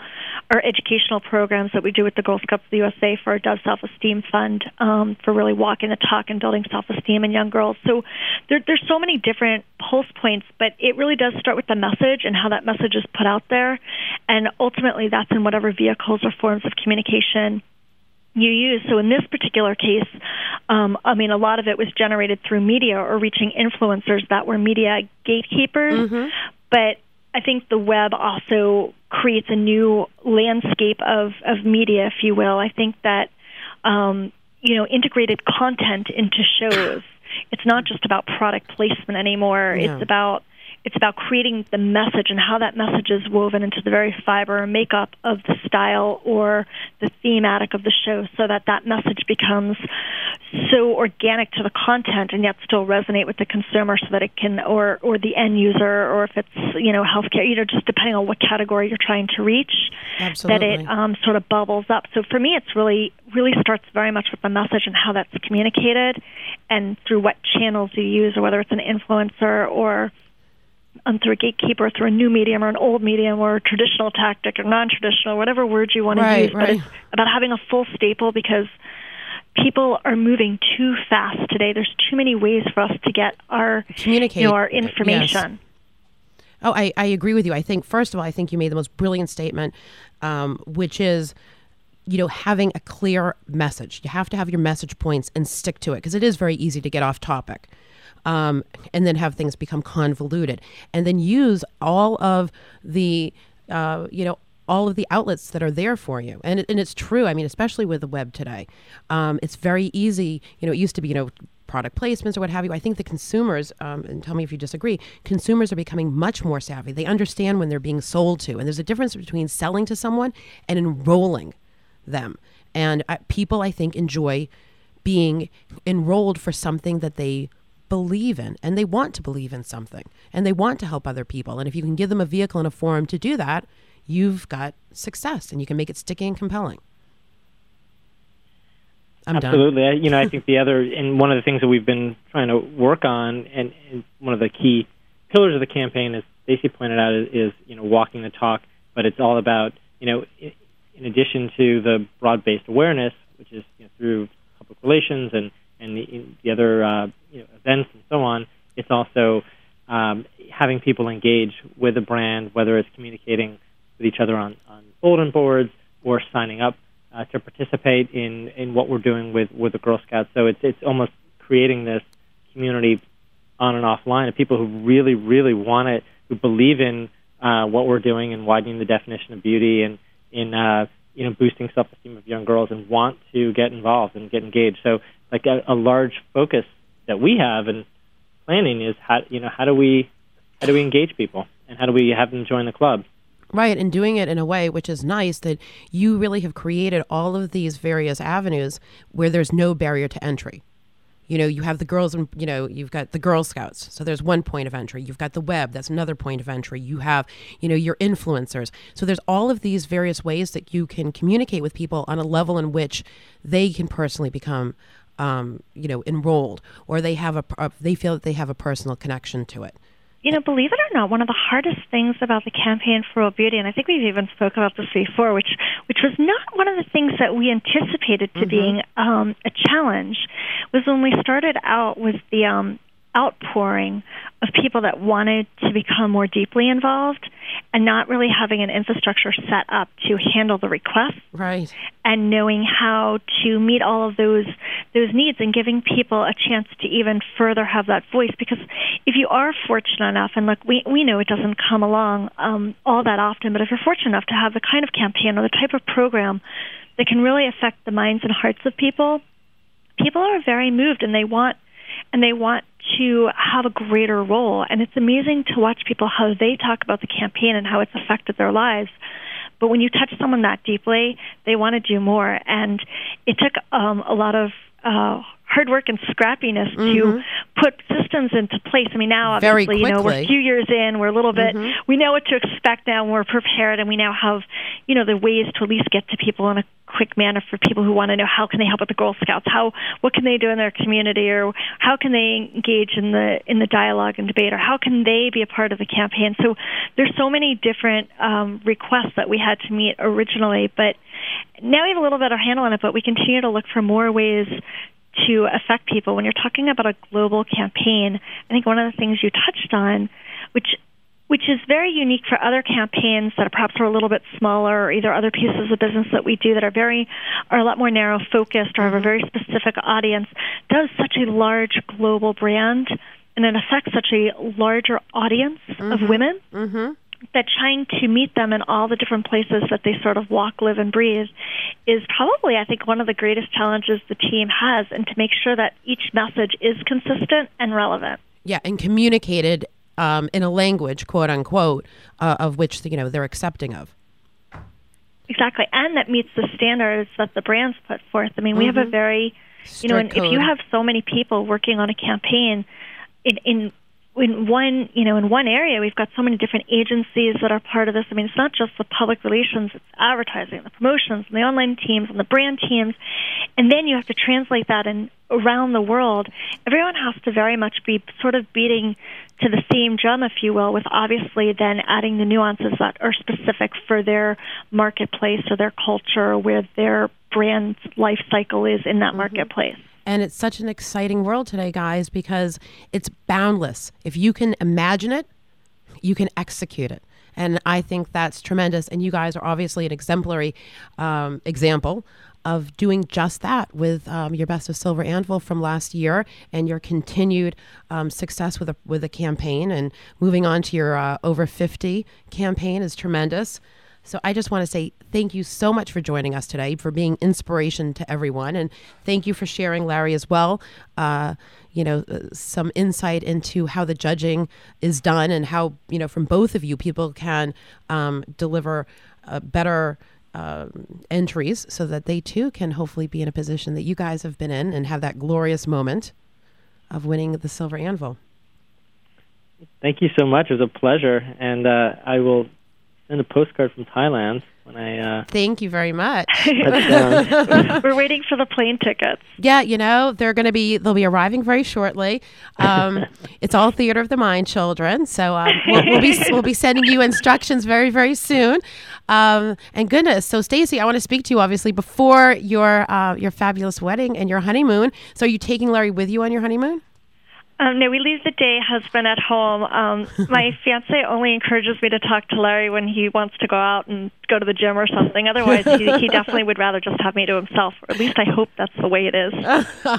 [0.52, 3.38] our educational programs that we do with the Girl Scouts of the USA for our
[3.38, 7.30] Dove Self Esteem Fund um, for really walking the talk and building self esteem in
[7.30, 7.76] young girls.
[7.86, 8.02] So
[8.48, 12.15] there, there's so many different pulse points, but it really does start with the message
[12.24, 13.78] and how that message is put out there.
[14.28, 17.62] And ultimately, that's in whatever vehicles or forms of communication
[18.34, 18.82] you use.
[18.88, 20.08] So in this particular case,
[20.68, 24.46] um, I mean, a lot of it was generated through media or reaching influencers that
[24.46, 26.10] were media gatekeepers.
[26.10, 26.28] Mm-hmm.
[26.70, 26.98] But
[27.34, 32.58] I think the web also creates a new landscape of, of media, if you will.
[32.58, 33.30] I think that,
[33.84, 37.02] um, you know, integrated content into shows.
[37.52, 39.76] It's not just about product placement anymore.
[39.78, 39.94] Yeah.
[39.94, 40.42] It's about
[40.86, 44.62] it's about creating the message and how that message is woven into the very fiber
[44.62, 46.64] and makeup of the style or
[47.00, 49.76] the thematic of the show so that that message becomes
[50.70, 54.30] so organic to the content and yet still resonate with the consumer so that it
[54.36, 57.84] can or or the end user or if it's you know healthcare you know just
[57.84, 60.68] depending on what category you're trying to reach Absolutely.
[60.68, 64.12] that it um, sort of bubbles up so for me it's really really starts very
[64.12, 66.22] much with the message and how that's communicated
[66.70, 70.12] and through what channels you use or whether it's an influencer or
[71.06, 74.10] um, through a gatekeeper, through a new medium or an old medium or a traditional
[74.10, 76.52] tactic or non-traditional, whatever word you want to Right, use.
[76.52, 76.82] But it's
[77.12, 78.66] about having a full staple because
[79.54, 81.72] people are moving too fast today.
[81.72, 84.84] There's too many ways for us to get our Communicate, you know, our yes.
[84.84, 85.58] information.
[86.62, 87.52] Oh, I, I agree with you.
[87.52, 89.74] I think, first of all, I think you made the most brilliant statement,
[90.22, 91.34] um, which is,
[92.06, 94.00] you know, having a clear message.
[94.02, 96.54] You have to have your message points and stick to it because it is very
[96.56, 97.68] easy to get off topic.
[98.26, 100.60] Um, and then have things become convoluted,
[100.92, 102.50] and then use all of
[102.82, 103.32] the,
[103.70, 106.40] uh, you know, all of the outlets that are there for you.
[106.42, 107.26] And, and it's true.
[107.26, 108.66] I mean, especially with the web today,
[109.10, 110.42] um, it's very easy.
[110.58, 111.28] You know, it used to be, you know,
[111.68, 112.72] product placements or what have you.
[112.72, 116.44] I think the consumers, um, and tell me if you disagree, consumers are becoming much
[116.44, 116.92] more savvy.
[116.92, 118.58] They understand when they're being sold to.
[118.58, 120.32] And there's a difference between selling to someone
[120.68, 121.54] and enrolling
[122.06, 122.36] them.
[122.74, 124.48] And uh, people, I think, enjoy
[125.04, 125.48] being
[125.86, 127.48] enrolled for something that they
[127.88, 131.24] believe in and they want to believe in something and they want to help other
[131.24, 131.58] people.
[131.58, 133.66] And if you can give them a vehicle and a forum to do that,
[134.06, 136.78] you've got success and you can make it sticky and compelling.
[139.26, 139.46] I'm done.
[139.46, 139.82] Absolutely.
[139.82, 142.16] I, you know, I think the other, and one of the things that we've been
[142.30, 144.86] trying to work on, and, and one of the key
[145.34, 148.62] pillars of the campaign, as Stacey pointed out, is, is you know walking the talk.
[148.94, 153.84] But it's all about you know, in, addition to the broad-based awareness, which is you
[153.84, 154.28] know, through
[154.58, 155.50] public relations and
[155.80, 158.46] and the, the other uh, you know, events and so on,
[158.76, 159.42] it's also
[159.88, 163.58] um, having people engage with the brand, whether it's communicating
[163.98, 165.70] with each other on, on bulletin boards
[166.02, 166.74] or signing up
[167.14, 170.28] uh, to participate in, in what we're doing with, with the Girl Scouts.
[170.34, 172.02] So it's it's almost creating this
[172.52, 173.00] community
[173.58, 177.08] on and offline of people who really, really want it, who believe in
[177.40, 179.98] uh, what we're doing and widening the definition of beauty and
[180.32, 184.30] in uh, you know boosting self-esteem of young girls and want to get involved and
[184.30, 184.78] get engaged.
[184.82, 184.98] So
[185.32, 186.64] like a, a large focus
[187.08, 187.84] that we have in
[188.44, 190.08] planning is how you know how do we
[190.60, 193.04] how do we engage people and how do we have them join the club?
[193.52, 195.58] Right, and doing it in a way which is nice that
[195.90, 198.78] you really have created all of these various avenues
[199.10, 200.62] where there's no barrier to entry.
[201.28, 203.92] You know, you have the girls and you know, you've got the Girl Scouts.
[203.92, 205.02] So there's one point of entry.
[205.02, 206.80] You've got the web, that's another point of entry.
[206.80, 207.26] You have,
[207.60, 208.70] you know, your influencers.
[208.94, 212.24] So there's all of these various ways that you can communicate with people on a
[212.24, 213.04] level in which
[213.44, 214.74] they can personally become
[215.18, 218.54] um, you know, enrolled or they have a, a they feel that they have a
[218.54, 219.74] personal connection to it.
[220.26, 223.20] You know, believe it or not, one of the hardest things about the campaign for
[223.20, 225.54] Real Beauty, and I think we've even spoken about this before, which
[225.86, 230.16] which was not one of the things that we anticipated to being um, a challenge,
[230.74, 232.80] was when we started out with the um,
[233.16, 234.02] outpouring
[234.42, 237.28] of people that wanted to become more deeply involved
[237.72, 241.72] and not really having an infrastructure set up to handle the requests Right.
[242.04, 244.44] and knowing how to meet all of those
[244.94, 248.58] those needs and giving people a chance to even further have that voice because
[249.06, 252.74] if you are fortunate enough and look we we know it doesn't come along um,
[252.84, 255.42] all that often but if you're fortunate enough to have the kind of campaign or
[255.42, 256.40] the type of program
[256.98, 259.20] that can really affect the minds and hearts of people
[259.98, 261.56] people are very moved and they want
[262.12, 262.64] and they want
[262.98, 267.00] to have a greater role and it's amazing to watch people how they talk about
[267.00, 268.90] the campaign and how it's affected their lives
[269.60, 272.38] but when you touch someone that deeply, they want to do more.
[272.46, 272.80] And
[273.26, 274.50] it took um, a lot of
[274.84, 275.22] uh,
[275.56, 276.92] hard work and scrappiness Mhm.
[276.92, 277.24] to
[277.56, 278.88] put systems into place.
[278.92, 281.56] I mean, now obviously, you know, we're a few years in, we're a little bit,
[281.56, 281.72] Mhm.
[281.86, 284.42] we know what to expect now, and we're prepared, and we now have,
[284.86, 287.56] you know, the ways to at least get to people in a quick manner for
[287.56, 290.12] people who want to know how can they help with the Girl Scouts, how what
[290.12, 293.66] can they do in their community, or how can they engage in the in the
[293.66, 296.36] dialogue and debate, or how can they be a part of the campaign.
[296.42, 296.54] So
[296.96, 300.96] there's so many different um, requests that we had to meet originally, but
[301.62, 302.80] now we have a little better handle on it.
[302.82, 304.46] But we continue to look for more ways
[305.26, 306.14] to affect people.
[306.16, 309.72] When you're talking about a global campaign, I think one of the things you touched
[309.72, 310.08] on,
[310.52, 310.68] which
[311.28, 314.84] which is very unique for other campaigns that are perhaps are a little bit smaller,
[314.84, 317.08] or either other pieces of business that we do that are very
[317.50, 320.28] are a lot more narrow focused or have a very specific audience,
[320.70, 322.88] does such a large global brand
[323.36, 326.08] and it affects such a larger audience of Mhm.
[326.08, 326.90] women Mm-hmm.
[327.34, 330.60] That trying to meet them in all the different places that they sort of walk,
[330.60, 331.28] live, and breathe
[331.86, 335.30] is probably, I think, one of the greatest challenges the team has, and to make
[335.32, 338.20] sure that each message is consistent and relevant.
[338.44, 339.66] Yeah, and communicated
[339.98, 341.86] um, in a language, quote unquote,
[342.20, 343.94] uh, of which you know they're accepting of.
[345.28, 348.30] Exactly, and that meets the standards that the brands put forth.
[348.38, 348.90] I mean, we have a Mhm.
[348.90, 349.34] very,
[349.80, 352.64] you know, and Strict if you have so many people working on a campaign,
[353.24, 353.72] in in
[354.16, 357.60] in one, you know, in one area, we've got so many different agencies that are
[357.60, 358.04] part of this.
[358.10, 361.76] I mean, it's not just the public relations; it's advertising, the promotions, and the online
[361.76, 362.94] teams, and the brand teams,
[363.58, 366.28] and then you have to translate that in around the world.
[366.66, 368.96] Everyone has to very much be sort of beating
[369.42, 373.12] to the same drum, if you will, with obviously then adding the nuances that are
[373.12, 374.38] specific for their
[374.70, 379.18] marketplace or their culture, or where their brand life cycle is in that mm-hmm.
[379.18, 379.76] marketplace.
[380.06, 382.58] And it's such an exciting world today, guys, because
[382.92, 383.90] it's boundless.
[384.04, 385.26] If you can imagine it,
[386.00, 387.02] you can execute it.
[387.34, 388.88] And I think that's tremendous.
[388.88, 390.54] And you guys are obviously an exemplary
[390.96, 392.06] um, example
[392.46, 396.68] of doing just that with um, your Best of Silver Anvil from last year and
[396.68, 397.56] your continued
[397.90, 402.06] um, success with a, with a campaign and moving on to your uh, over 50
[402.30, 403.60] campaign is tremendous.
[404.06, 406.92] So I just want to say thank you so much for joining us today, for
[406.92, 408.70] being inspiration to everyone, and
[409.04, 410.60] thank you for sharing, Larry, as well.
[410.96, 411.34] Uh,
[411.72, 414.48] you know, uh, some insight into how the judging
[414.80, 417.52] is done and how you know from both of you people can
[417.90, 418.86] um, deliver
[419.26, 419.98] uh, better.
[420.34, 420.68] Uh,
[421.10, 424.36] entries so that they too can hopefully be in a position that you guys have
[424.36, 426.12] been in and have that glorious moment
[426.90, 428.18] of winning the silver anvil.
[429.80, 430.50] Thank you so much.
[430.50, 432.44] It was a pleasure, and uh, I will
[433.08, 434.98] send a postcard from Thailand when I.
[434.98, 436.28] Uh, Thank you very much.
[436.46, 439.22] We're waiting for the plane tickets.
[439.38, 442.22] Yeah, you know they're going to be they'll be arriving very shortly.
[442.58, 443.04] Um,
[443.40, 445.06] it's all theater of the mind, children.
[445.06, 448.60] So um, we'll, we'll be we'll be sending you instructions very very soon.
[449.08, 453.14] Um, and goodness, so Stacy, I want to speak to you obviously before your uh,
[453.16, 454.90] your fabulous wedding and your honeymoon.
[455.14, 456.82] So are you taking Larry with you on your honeymoon?
[457.58, 459.62] Um, no, we leave the day husband at home.
[459.64, 463.56] Um, my fiance only encourages me to talk to Larry when he wants to go
[463.56, 465.26] out and go to the gym or something.
[465.26, 467.74] Otherwise, he, he definitely would rather just have me to himself.
[467.82, 469.32] Or at least I hope that's the way it is.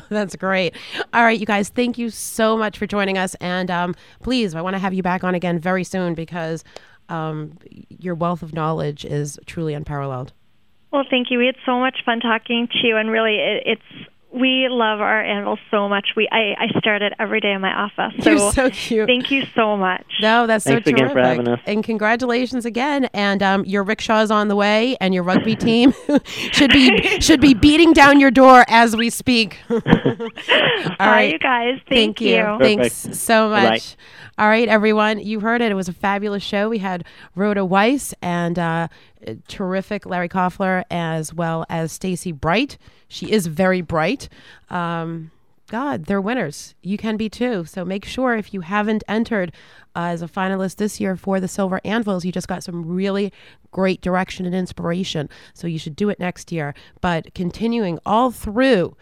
[0.09, 0.75] That's great.
[1.13, 3.35] All right, you guys, thank you so much for joining us.
[3.35, 6.63] And um, please, I want to have you back on again very soon because
[7.09, 7.57] um,
[7.89, 10.33] your wealth of knowledge is truly unparalleled.
[10.91, 11.39] Well, thank you.
[11.39, 15.23] We had so much fun talking to you, and really, it, it's we love our
[15.23, 16.09] anvils so much.
[16.15, 18.13] We I, I stare at it every day in my office.
[18.23, 19.07] So, You're so cute.
[19.07, 20.05] Thank you so much.
[20.21, 21.13] No, that's Thanks so again terrific.
[21.23, 21.59] for having us.
[21.65, 23.05] And congratulations again.
[23.13, 25.93] And um, your rickshaw is on the way, and your rugby team
[26.25, 29.59] should be should be beating down your door as we speak.
[29.69, 29.79] All
[30.99, 31.79] right, you guys.
[31.87, 32.35] Thank you.
[32.35, 32.57] you.
[32.59, 33.15] Thanks Perfect.
[33.15, 33.79] so Bye-bye.
[34.39, 35.17] All right, everyone.
[35.17, 35.71] You heard it.
[35.71, 36.69] It was a fabulous show.
[36.69, 38.87] We had Rhoda Weiss and uh,
[39.47, 42.77] terrific Larry Koffler, as well as Stacy Bright.
[43.07, 44.29] She is very bright.
[44.69, 45.31] Um,
[45.69, 46.75] God, they're winners.
[46.83, 47.65] You can be too.
[47.65, 49.51] So make sure if you haven't entered
[49.95, 53.33] uh, as a finalist this year for the Silver Anvils, you just got some really
[53.71, 55.29] great direction and inspiration.
[55.55, 56.75] So you should do it next year.
[57.01, 58.95] But continuing all through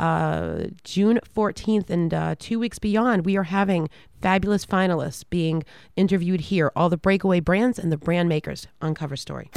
[0.00, 3.88] uh, June 14th and uh, two weeks beyond, we are having
[4.22, 5.62] fabulous finalists being
[5.94, 6.72] interviewed here.
[6.74, 9.50] All the breakaway brands and the brand makers on Cover Story.